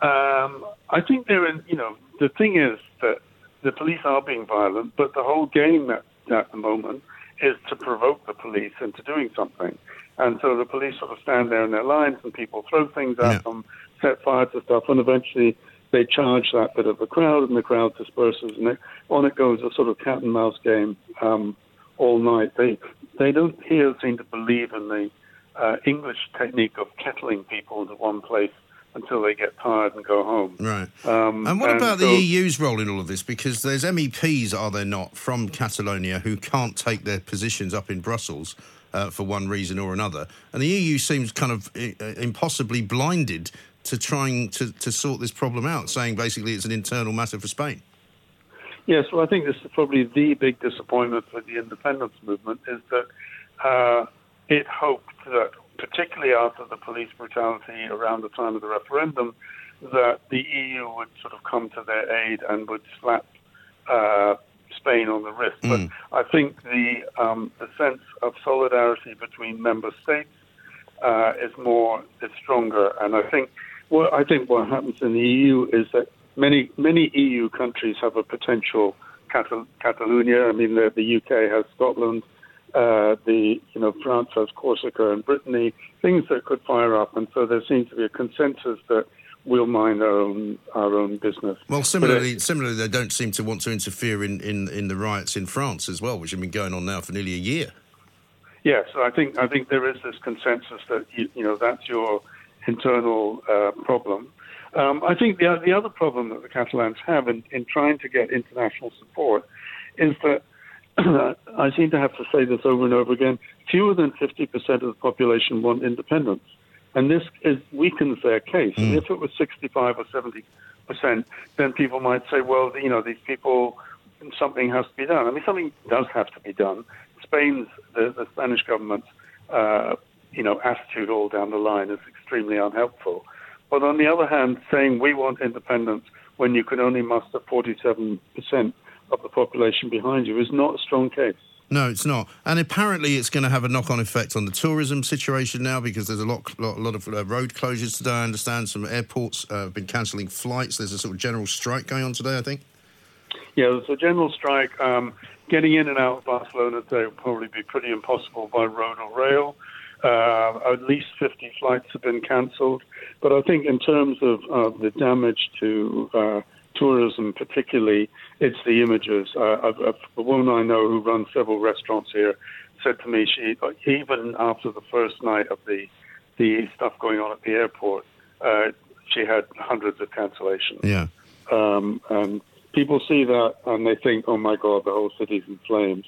[0.01, 1.63] Um, I think they're in.
[1.65, 3.19] You know, the thing is that
[3.63, 7.01] the police are being violent, but the whole game at, at the moment
[7.41, 9.77] is to provoke the police into doing something.
[10.17, 13.17] And so the police sort of stand there in their lines, and people throw things
[13.19, 13.37] at Yeah.
[13.39, 13.63] them,
[14.01, 15.55] set fire to stuff, and eventually
[15.91, 18.79] they charge that bit of the crowd, and the crowd disperses, and it,
[19.09, 21.55] on it goes a sort of cat and mouse game um,
[22.03, 22.51] all night.
[22.57, 22.77] They
[23.17, 25.09] they don't here seem to believe in the
[25.55, 28.51] uh, English technique of kettling people into one place
[28.95, 30.55] until they get tired and go home.
[30.59, 30.87] Right.
[31.05, 33.23] Um, And what about the EU's role in all of this?
[33.23, 38.01] Because there's MEPs, are there not, from Catalonia who can't take their positions up in
[38.01, 38.55] Brussels
[38.93, 40.27] uh, for one reason or another.
[40.51, 43.49] And the EU seems kind of uh, impossibly blinded
[43.85, 47.47] to trying to, to sort this problem out, saying basically it's an internal matter for
[47.47, 47.81] Spain.
[48.85, 52.81] Yes, well, I think this is probably the big disappointment for the independence movement is
[52.89, 53.07] that
[53.63, 54.05] uh,
[54.49, 59.35] it hoped that, particularly after the police brutality around the time of the referendum,
[59.81, 63.25] that the EU would sort of come to their aid and would slap
[63.89, 64.35] uh,
[64.75, 65.57] Spain on the wrist.
[65.61, 70.29] But I think the um, the sense of solidarity between member states
[71.01, 73.49] uh, is more is stronger, and I think
[73.89, 78.15] what I think what happens in the EU is that many many EU countries have
[78.15, 78.95] a potential
[79.31, 80.45] Catal- Catalonia.
[80.47, 82.23] I mean, the, the UK has Scotland.
[82.73, 87.27] Uh, the you know France has Corsica and Brittany, things that could fire up, and
[87.33, 89.05] so there seems to be a consensus that
[89.45, 91.57] we'll mind our own our own business.
[91.69, 95.35] Well, similarly, similarly, they don't seem to want to interfere in, in, in the riots
[95.35, 97.71] in France as well, which have been going on now for nearly a year.
[98.63, 102.21] Yes, I think I think there is this consensus that you, you know that's your
[102.65, 104.31] internal uh, problem.
[104.75, 108.09] Um, I think the the other problem that the Catalans have in, in trying to
[108.09, 109.45] get international support
[109.97, 110.41] is that
[110.97, 113.37] I seem to have to say this over and over again.
[113.69, 116.43] Fewer than fifty percent of the population want independence,
[116.95, 118.73] and this is weakens their case.
[118.77, 120.43] And if it was sixty-five or seventy
[120.87, 123.77] percent, then people might say, well, you know, these people,
[124.37, 125.27] something has to be done.
[125.27, 126.83] I mean, something does have to be done.
[127.21, 129.07] Spain's the, the Spanish government's
[129.49, 129.95] uh,
[130.31, 133.25] you know attitude all down the line is extremely unhelpful.
[133.73, 136.03] But on the other hand, saying we want independence
[136.37, 138.75] when you can only muster 47 percent
[139.11, 141.33] of the population behind you is not a strong case.
[141.71, 142.29] No, it's not.
[142.45, 146.05] And apparently, it's going to have a knock-on effect on the tourism situation now because
[146.05, 148.11] there's a lot, lot, lot of uh, road closures today.
[148.11, 150.77] I understand some airports uh, have been cancelling flights.
[150.77, 152.37] There's a sort of general strike going on today.
[152.37, 152.61] I think.
[153.55, 154.79] Yeah, there's a general strike.
[154.79, 155.13] Um,
[155.49, 159.19] getting in and out of Barcelona today will probably be pretty impossible by road or
[159.19, 159.55] rail.
[160.03, 162.83] Uh, at least 50 flights have been cancelled.
[163.21, 166.41] But I think in terms of uh, the damage to uh,
[166.75, 169.29] tourism, particularly, it's the images.
[169.35, 172.35] Uh, I've, I've, a woman I know who runs several restaurants here
[172.83, 173.55] said to me, she
[173.89, 175.87] even after the first night of the
[176.37, 178.05] the stuff going on at the airport,
[178.41, 178.71] uh,
[179.13, 180.83] she had hundreds of cancellations.
[180.83, 181.07] Yeah.
[181.51, 182.41] Um, and
[182.73, 186.05] people see that and they think, oh my God, the whole city's in flames.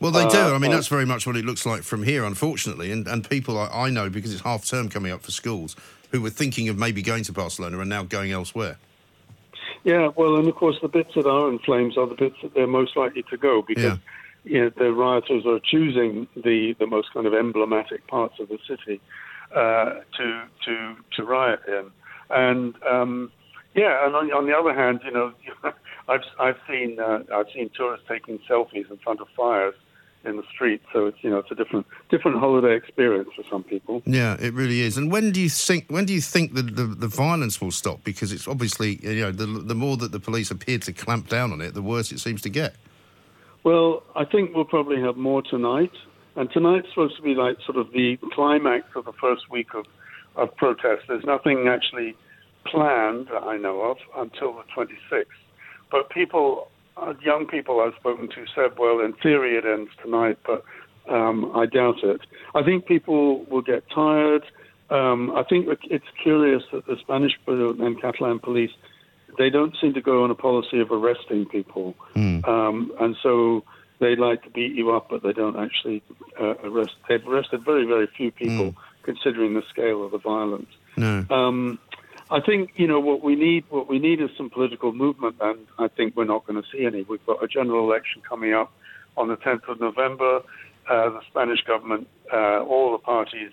[0.00, 0.38] Well, they do.
[0.38, 2.90] Uh, I mean, that's very much what it looks like from here, unfortunately.
[2.90, 5.76] And, and people I, I know, because it's half term coming up for schools,
[6.10, 8.78] who were thinking of maybe going to Barcelona are now going elsewhere.
[9.84, 12.54] Yeah, well, and of course, the bits that are in flames are the bits that
[12.54, 13.98] they're most likely to go because
[14.44, 18.58] you know, the rioters are choosing the, the most kind of emblematic parts of the
[18.66, 19.00] city
[19.54, 21.90] uh, to to to riot in.
[22.30, 23.32] And um,
[23.74, 25.32] yeah, and on, on the other hand, you know,
[26.08, 29.74] I've I've seen uh, I've seen tourists taking selfies in front of fires
[30.24, 30.82] in the street.
[30.92, 34.02] So it's you know it's a different different holiday experience for some people.
[34.06, 34.96] Yeah, it really is.
[34.96, 38.04] And when do you think when do you think that the, the violence will stop?
[38.04, 41.52] Because it's obviously you know the the more that the police appear to clamp down
[41.52, 42.76] on it, the worse it seems to get.
[43.62, 45.92] Well, I think we'll probably have more tonight.
[46.36, 49.84] And tonight's supposed to be like sort of the climax of the first week of,
[50.36, 51.02] of protest.
[51.08, 52.16] There's nothing actually
[52.64, 55.24] planned that I know of until the 26th.
[55.90, 56.70] But people,
[57.22, 60.64] young people I've spoken to said, well, in theory it ends tonight, but
[61.08, 62.20] um, I doubt it.
[62.54, 64.44] I think people will get tired.
[64.90, 68.72] Um, I think it's curious that the Spanish and Catalan police
[69.38, 71.94] they don't seem to go on a policy of arresting people,
[72.44, 73.64] um, and so
[74.00, 76.02] they like to beat you up, but they don't actually
[76.40, 76.92] uh, arrest.
[77.08, 80.70] They've arrested very, very few people, considering the scale of the violence.
[80.96, 81.24] No.
[81.30, 81.78] Um,
[82.32, 83.64] I think you know what we need.
[83.70, 86.84] What we need is some political movement, and I think we're not going to see
[86.84, 87.02] any.
[87.02, 88.72] We've got a general election coming up
[89.16, 90.40] on the 10th of November.
[90.88, 93.50] Uh, the Spanish government, uh, all the parties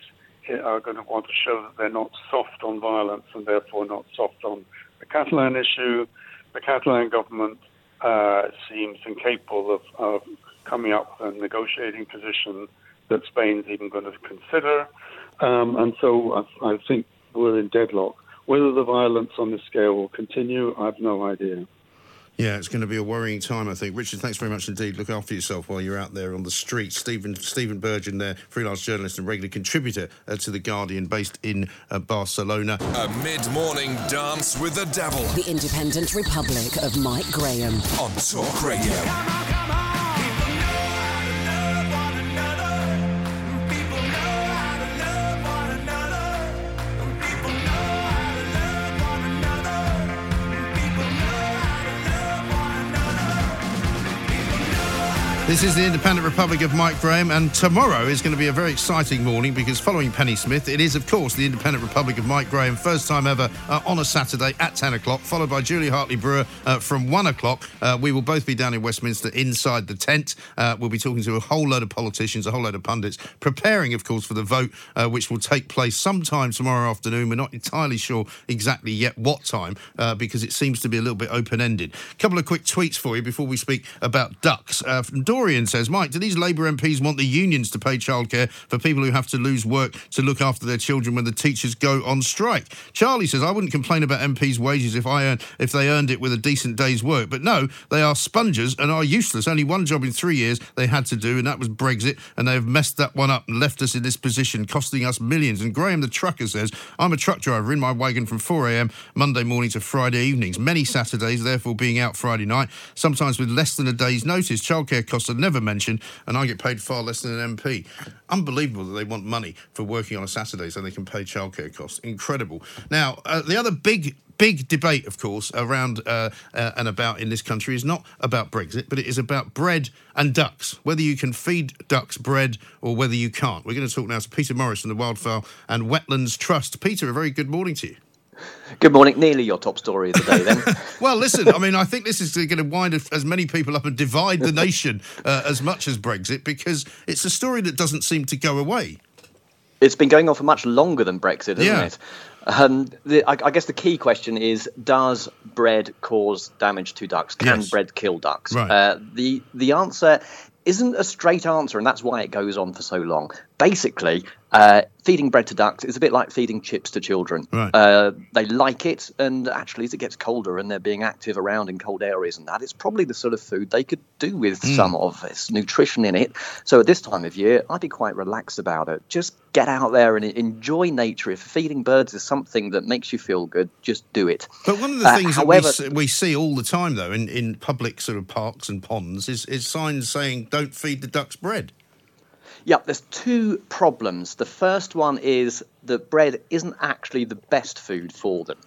[0.64, 4.06] are going to want to show that they're not soft on violence and therefore not
[4.16, 4.64] soft on
[5.00, 6.06] the Catalan issue.
[6.54, 7.58] The Catalan government
[8.02, 10.22] uh, seems incapable of, of
[10.66, 12.68] coming up with a negotiating position
[13.10, 14.88] that Spain's even going to consider.
[15.40, 18.16] Um, and so I, I think we're in deadlock.
[18.48, 21.68] Whether the violence on this scale will continue, I have no idea.
[22.38, 23.98] Yeah, it's going to be a worrying time, I think.
[23.98, 24.96] Richard, thanks very much indeed.
[24.96, 26.94] Look after yourself while you're out there on the street.
[26.94, 31.68] Stephen Stephen Burgen, there, freelance journalist and regular contributor uh, to The Guardian, based in
[31.92, 32.78] uh, Barcelona.
[32.80, 35.24] A mid morning dance with the devil.
[35.34, 37.74] The Independent Republic of Mike Graham.
[38.00, 39.57] On Talk Radio.
[55.48, 58.52] This is the Independent Republic of Mike Graham, and tomorrow is going to be a
[58.52, 62.26] very exciting morning because following Penny Smith, it is, of course, the Independent Republic of
[62.26, 65.90] Mike Graham, first time ever uh, on a Saturday at 10 o'clock, followed by Julia
[65.90, 67.70] Hartley Brewer uh, from 1 o'clock.
[67.82, 70.36] Uh, we will both be down in Westminster inside the tent.
[70.58, 73.18] Uh, we'll be talking to a whole load of politicians, a whole load of pundits,
[73.40, 77.30] preparing, of course, for the vote, uh, which will take place sometime tomorrow afternoon.
[77.30, 81.02] We're not entirely sure exactly yet what time uh, because it seems to be a
[81.02, 81.96] little bit open ended.
[82.12, 84.82] A couple of quick tweets for you before we speak about ducks.
[84.82, 88.78] from Dorian says, Mike, do these Labour MPs want the unions to pay childcare for
[88.78, 92.04] people who have to lose work to look after their children when the teachers go
[92.04, 92.66] on strike?
[92.92, 96.20] Charlie says, I wouldn't complain about MPs' wages if I earn, if they earned it
[96.20, 97.30] with a decent day's work.
[97.30, 99.48] But no, they are spongers and are useless.
[99.48, 102.46] Only one job in three years they had to do, and that was Brexit, and
[102.46, 105.62] they have messed that one up and left us in this position, costing us millions.
[105.62, 108.92] And Graham the trucker says, I'm a truck driver in my wagon from 4 a.m.
[109.16, 110.60] Monday morning to Friday evenings.
[110.60, 114.60] Many Saturdays, therefore, being out Friday night, sometimes with less than a day's notice.
[114.60, 117.86] Childcare costs are never mentioned, and I get paid far less than an MP.
[118.30, 121.74] Unbelievable that they want money for working on a Saturday so they can pay childcare
[121.74, 122.00] costs.
[122.00, 122.62] Incredible.
[122.90, 127.30] Now, uh, the other big big debate, of course, around uh, uh, and about in
[127.30, 130.80] this country is not about Brexit, but it is about bread and ducks.
[130.84, 133.66] Whether you can feed ducks bread or whether you can't.
[133.66, 136.80] We're going to talk now to Peter Morris from the Wildfowl and Wetlands Trust.
[136.80, 137.98] Peter, a very good morning to you.
[138.80, 139.20] Good morning.
[139.20, 140.62] Nearly your top story of the day, then.
[141.02, 143.86] well, listen, I mean, I think this is going to wind as many people up
[143.86, 148.04] and divide the nation uh, as much as Brexit because it's a story that doesn't
[148.04, 148.98] seem to go away.
[149.80, 151.86] It's been going on for much longer than Brexit, hasn't yeah.
[151.86, 151.98] it?
[152.48, 157.36] Um, the, I, I, guess the key question is: Does bread cause damage to ducks?
[157.36, 157.70] Can yes.
[157.70, 158.56] bread kill ducks?
[158.56, 158.72] Right.
[158.72, 160.22] Uh, the the answer
[160.66, 163.32] isn't a straight answer, and that's why it goes on for so long.
[163.58, 167.48] Basically, uh, feeding bread to ducks is a bit like feeding chips to children.
[167.52, 167.70] Right.
[167.74, 171.70] Uh, they like it, and actually, as it gets colder and they're being active around
[171.70, 174.62] in cold areas and that, it's probably the sort of food they could do with
[174.62, 174.76] mm.
[174.76, 175.24] some of.
[175.24, 176.34] It's nutrition in it.
[176.64, 179.02] So at this time of year, I'd be quite relaxed about it.
[179.10, 181.32] Just get out there and enjoy nature.
[181.32, 184.48] If feeding birds is something that makes you feel good, just do it.
[184.66, 187.12] But one of the uh, things however, that we, we see all the time, though,
[187.12, 191.08] in, in public sort of parks and ponds, is, is signs saying "Don't feed the
[191.08, 191.74] ducks bread."
[192.68, 194.36] Yeah, there's two problems.
[194.36, 198.58] The first one is that bread isn't actually the best food for them.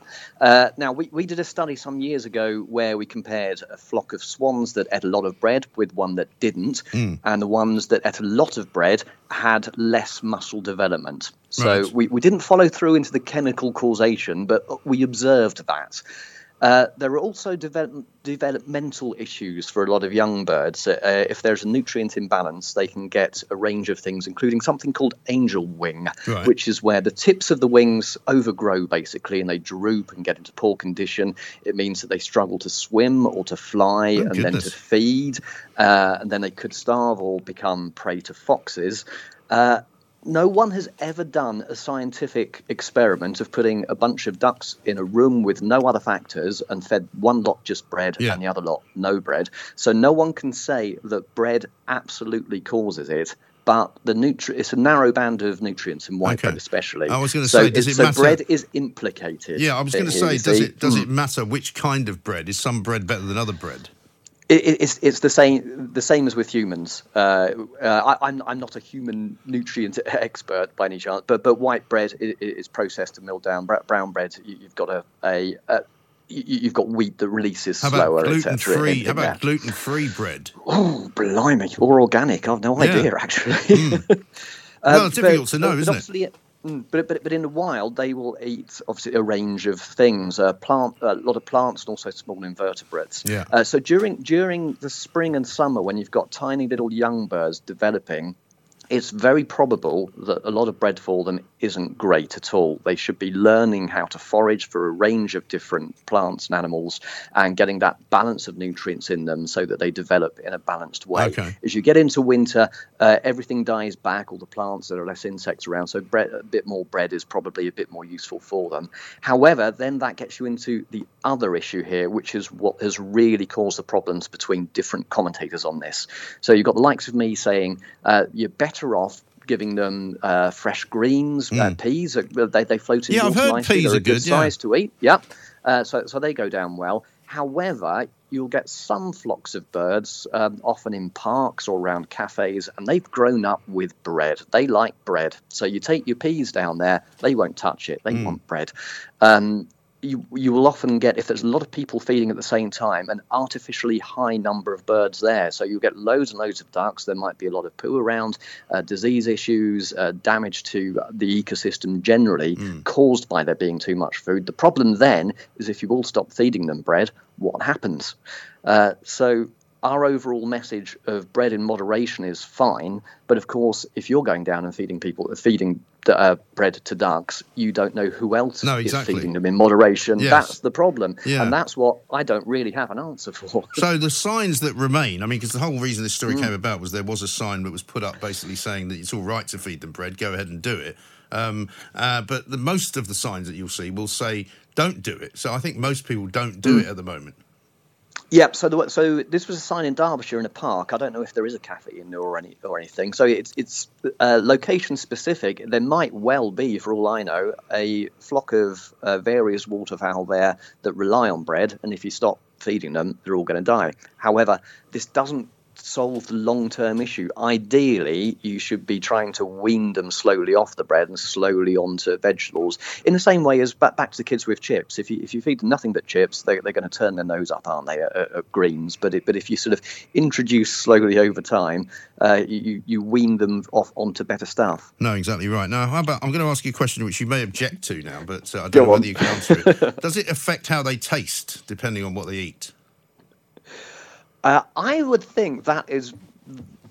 [0.41, 4.15] Uh, now, we, we did a study some years ago where we compared a flock
[4.15, 7.19] of swans that ate a lot of bread with one that didn't, mm.
[7.23, 11.31] and the ones that ate a lot of bread had less muscle development.
[11.51, 11.93] So right.
[11.93, 16.01] we, we didn't follow through into the chemical causation, but we observed that.
[16.61, 20.87] Uh, there are also develop- developmental issues for a lot of young birds.
[20.87, 24.92] Uh, if there's a nutrient imbalance, they can get a range of things, including something
[24.92, 26.46] called angel wing, right.
[26.46, 30.37] which is where the tips of the wings overgrow basically and they droop and get
[30.37, 31.35] into poor condition.
[31.64, 34.42] It means that they struggle to swim or to fly oh, and goodness.
[34.42, 35.38] then to feed,
[35.79, 39.07] uh, and then they could starve or become prey to foxes.
[39.49, 39.81] Uh,
[40.25, 44.99] no one has ever done a scientific experiment of putting a bunch of ducks in
[44.99, 48.33] a room with no other factors and fed one lot just bread yeah.
[48.33, 49.49] and the other lot no bread.
[49.77, 53.35] So no one can say that bread absolutely causes it.
[53.67, 56.49] But the nutri- it's a narrow band of nutrients in white okay.
[56.49, 57.09] bread, especially.
[57.09, 58.21] I was going to so say, does it so matter?
[58.21, 59.61] bread is implicated.
[59.61, 61.03] Yeah, I was going to say, does it does mm.
[61.03, 62.49] it matter which kind of bread?
[62.49, 63.91] Is some bread better than other bread?
[64.51, 67.05] It, it's it's the same the same as with humans.
[67.15, 67.87] Uh, uh,
[68.21, 71.89] I, am I'm, I'm not a human nutrient expert by any chance, but but white
[71.89, 73.67] bread is, is processed and milled down.
[73.87, 75.81] Brown bread, you've got a, a, a
[76.29, 79.05] you've got wheat that releases how slower, gluten free?
[79.05, 80.51] How about gluten free bread?
[80.67, 81.77] Oh, blimey!
[81.79, 82.49] Or organic?
[82.49, 82.91] I've no Yeah.
[82.91, 83.55] idea actually.
[83.55, 84.27] Mm.
[84.83, 86.35] Well, it's difficult to know, isn't it?
[86.64, 90.38] Mm, But, but but in the wild, they will eat obviously a range of things,
[90.38, 93.25] uh, plant a lot of plants and also small invertebrates.
[93.27, 93.44] Yeah.
[93.51, 97.61] Uh, so during during the spring and summer, when you've got tiny little young birds
[97.61, 98.37] developing,
[98.91, 102.80] it's very probable that a lot of bread for them isn't great at all.
[102.84, 107.01] They should be learning how to forage for a range of different plants and animals
[107.32, 111.07] and getting that balance of nutrients in them so that they develop in a balanced
[111.07, 111.26] way.
[111.26, 111.57] Okay.
[111.62, 112.68] As you get into winter,
[112.99, 116.43] uh, everything dies back, all the plants, there are less insects around, so bread, a
[116.43, 118.91] bit more bread is probably a bit more useful for them.
[119.20, 123.47] However, then that gets you into the other issue here, which is what has really
[123.47, 126.09] caused the problems between different commentators on this.
[126.41, 130.16] So you've got the likes of me saying uh, you're better better off giving them
[130.22, 131.61] uh, fresh greens, mm.
[131.61, 132.14] uh, peas.
[132.14, 133.76] They, they float in yeah, I've heard nicely.
[133.76, 134.62] peas They're are good, good size yeah.
[134.62, 134.93] to eat.
[135.01, 135.20] Yeah,
[135.64, 137.05] uh, so so they go down well.
[137.26, 142.87] However, you'll get some flocks of birds, um, often in parks or around cafes, and
[142.87, 144.41] they've grown up with bread.
[144.51, 145.37] They like bread.
[145.49, 148.03] So you take your peas down there, they won't touch it.
[148.05, 148.24] They mm.
[148.24, 148.72] want bread.
[149.20, 149.68] Um,
[150.03, 152.70] you you will often get if there's a lot of people feeding at the same
[152.70, 155.51] time an artificially high number of birds there.
[155.51, 157.05] So you get loads and loads of ducks.
[157.05, 158.38] There might be a lot of poo around
[158.70, 162.84] uh, disease issues uh, damage to the ecosystem generally mm.
[162.84, 164.46] caused by there being too much food.
[164.46, 168.14] The problem then is if you all stop feeding them bread what happens?
[168.62, 169.48] Uh, so
[169.83, 174.45] our overall message of bread in moderation is fine, but of course, if you're going
[174.45, 178.76] down and feeding people, feeding uh, bread to ducks, you don't know who else no,
[178.78, 179.14] exactly.
[179.14, 180.18] is feeding them in moderation.
[180.18, 180.31] Yes.
[180.31, 181.43] That's the problem, yeah.
[181.43, 183.64] and that's what I don't really have an answer for.
[183.74, 186.43] so the signs that remain, I mean, because the whole reason this story Mm.
[186.43, 189.12] came about was there was a sign that was put up basically saying that it's
[189.14, 190.97] all right to feed them bread, go ahead and do it.
[191.33, 195.16] Um, uh, but the most of the signs that you'll see will say don't do
[195.16, 195.39] it.
[195.39, 196.83] So I think most people don't do Mm.
[196.83, 197.37] it at the moment.
[198.31, 198.55] Yep.
[198.55, 200.93] So, the, so this was a sign in Derbyshire in a park.
[200.93, 203.12] I don't know if there is a cafe in there or any or anything.
[203.12, 203.89] So it's it's
[204.20, 205.62] uh, location specific.
[205.66, 210.59] There might well be, for all I know, a flock of uh, various waterfowl there
[210.83, 213.95] that rely on bread, and if you stop feeding them, they're all going to die.
[214.16, 214.61] However,
[214.93, 215.49] this doesn't
[215.83, 217.28] solve the long term issue.
[217.37, 222.16] Ideally, you should be trying to wean them slowly off the bread and slowly onto
[222.18, 224.99] vegetables in the same way as back, back to the kids with chips.
[224.99, 227.24] If you, if you feed them nothing but chips, they, they're going to turn their
[227.24, 228.97] nose up, aren't they, at, at greens?
[228.97, 229.81] But, it, but if you sort of
[230.14, 231.89] introduce slowly over time,
[232.20, 234.93] uh, you, you wean them off onto better stuff.
[235.01, 235.68] No, exactly right.
[235.68, 238.03] Now, how about I'm going to ask you a question which you may object to
[238.03, 238.91] now, but uh, I don't Go know on.
[238.91, 239.97] whether you can answer it.
[240.01, 242.72] Does it affect how they taste depending on what they eat?
[244.43, 246.14] Uh, I would think that is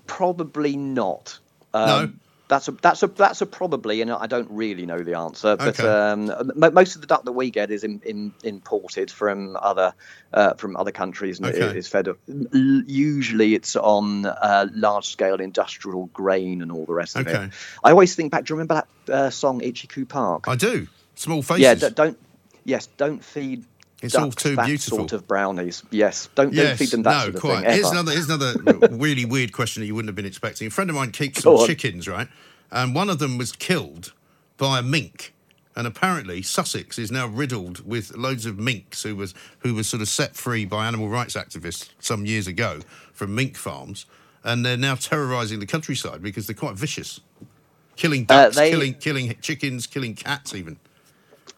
[0.06, 1.38] probably not.
[1.74, 2.12] Um, No?
[2.48, 5.54] That's a that's a that's a probably, and I don't really know the answer.
[5.56, 5.86] But Okay.
[5.86, 6.28] um,
[6.60, 9.94] m- most of the duck that we get is in, in, imported from other
[10.32, 11.60] uh, from other countries, and Okay.
[11.60, 12.08] it is fed.
[12.08, 12.16] Up.
[12.26, 17.44] Usually, it's on uh, large scale industrial grain and all the rest of Okay.
[17.44, 17.50] it.
[17.84, 18.46] I always think back.
[18.46, 20.48] Do you remember that uh, song "Itchycoo Park"?
[20.48, 20.88] I do.
[21.14, 21.62] Small faces.
[21.62, 22.18] Yeah, d- don't.
[22.64, 23.64] Yes, don't feed.
[24.02, 24.98] It's all too that beautiful.
[24.98, 25.82] Sort of brownies.
[25.90, 27.60] Yes, don't, don't feed them that no, sort of quite.
[27.64, 27.72] thing.
[27.74, 27.92] Here's ever.
[27.94, 30.66] another, here's another really weird question that you wouldn't have been expecting.
[30.66, 31.66] A friend of mine keeps Go some on.
[31.66, 32.28] chickens, right?
[32.70, 34.12] And one of them was killed
[34.56, 35.34] by a mink.
[35.76, 40.02] And apparently, Sussex is now riddled with loads of minks who was who was sort
[40.02, 42.80] of set free by animal rights activists some years ago
[43.12, 44.04] from mink farms,
[44.42, 47.20] and they're now terrorising the countryside because they're quite vicious,
[47.96, 50.76] killing Uh, ducks, they- killing killing chickens, killing cats, even.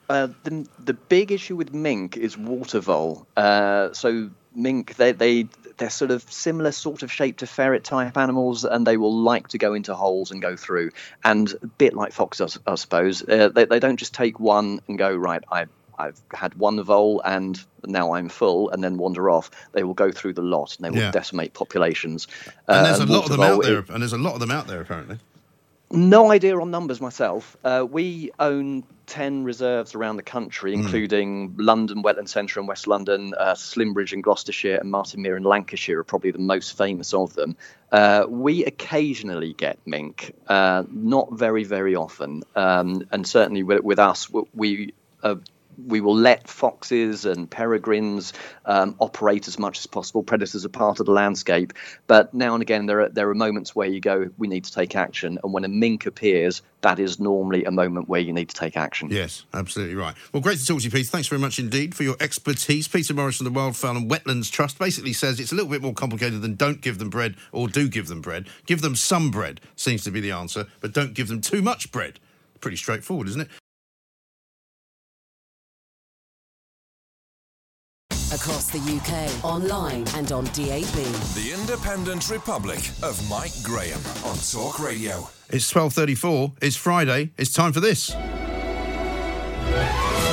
[0.09, 3.27] Uh, the the big issue with mink is water vole.
[3.37, 5.47] Uh, so mink, they they
[5.79, 9.49] they're sort of similar sort of shape to ferret type animals, and they will like
[9.49, 10.91] to go into holes and go through.
[11.25, 14.99] And a bit like foxes, I suppose, uh, they they don't just take one and
[14.99, 15.43] go right.
[15.51, 15.67] I
[15.99, 19.51] I've had one vole and now I'm full, and then wander off.
[19.73, 21.11] They will go through the lot and they will Yeah.
[21.11, 22.27] decimate populations.
[22.67, 24.41] And Uh, there's a lot of them out there, it- and there's a lot of
[24.41, 25.19] them out there apparently.
[25.93, 27.57] No idea on numbers myself.
[27.63, 33.35] Uh, we own 10 reserves around the country, including London, Wetland Centre and West London,
[33.39, 37.35] uh, Slimbridge in Gloucestershire, and Martin Mere in Lancashire are probably the most famous of
[37.35, 37.57] them.
[37.91, 42.43] Uh, we occasionally get mink, uh, not very, very often.
[42.57, 44.95] Um, and certainly with, with us, we.
[45.23, 45.37] Uh,
[45.87, 48.33] we will let foxes and peregrines
[48.67, 50.23] um, operate as much as possible.
[50.23, 51.73] Predators are part of the landscape,
[52.07, 54.73] but now and again there are there are moments where you go, we need to
[54.73, 58.49] take action, and when a mink appears, that is normally a moment where you need
[58.49, 59.09] to take action.
[59.11, 60.15] Yes, absolutely right.
[60.33, 61.09] Well, great to talk to you, Peter.
[61.09, 62.89] Thanks very much indeed for your expertise.
[62.89, 65.95] Peter Morris from the Wildfowl and Wetlands Trust basically says it's a little bit more
[65.95, 68.49] complicated than don't give them bread or do give them bread.
[68.67, 71.93] Give them some bread seems to be the answer, but don't give them too much
[71.93, 72.19] bread.
[72.61, 73.49] Pretty straightforward, isn't it?
[78.33, 80.95] Across the UK, online and on DAB.
[81.35, 85.29] The Independent Republic of Mike Graham on Talk Radio.
[85.51, 86.53] It's 12.34.
[86.63, 87.33] It's Friday.
[87.37, 88.15] It's time for this.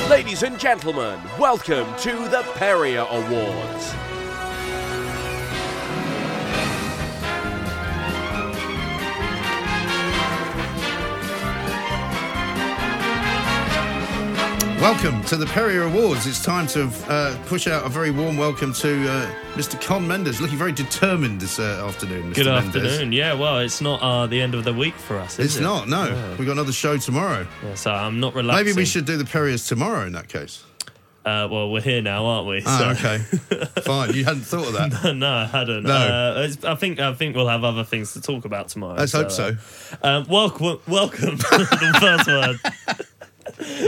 [0.08, 3.94] Ladies and gentlemen, welcome to the Perrier Awards.
[14.80, 16.26] Welcome to the Perrier Awards.
[16.26, 19.78] It's time to uh, push out a very warm welcome to uh, Mr.
[19.78, 22.30] Con Mendes, looking very determined this uh, afternoon.
[22.32, 22.36] Mr.
[22.36, 22.76] Good Mendes.
[22.76, 23.12] afternoon.
[23.12, 25.62] Yeah, well, it's not uh, the end of the week for us, is It's it?
[25.62, 26.06] not, no.
[26.06, 26.30] Yeah.
[26.38, 27.46] We've got another show tomorrow.
[27.62, 28.64] Yeah, so I'm not relaxing.
[28.64, 30.64] Maybe we should do the Perriers tomorrow in that case.
[31.26, 32.62] Uh, well, we're here now, aren't we?
[32.64, 33.18] Ah, So- okay.
[33.82, 34.14] Fine.
[34.14, 35.14] You hadn't thought of that.
[35.16, 35.82] no, I hadn't.
[35.82, 35.92] No.
[35.92, 38.94] Uh, I think I think we'll have other things to talk about tomorrow.
[38.94, 39.56] Let's hope so.
[40.02, 41.36] uh, um, welcome, welcome.
[41.36, 43.06] the first word.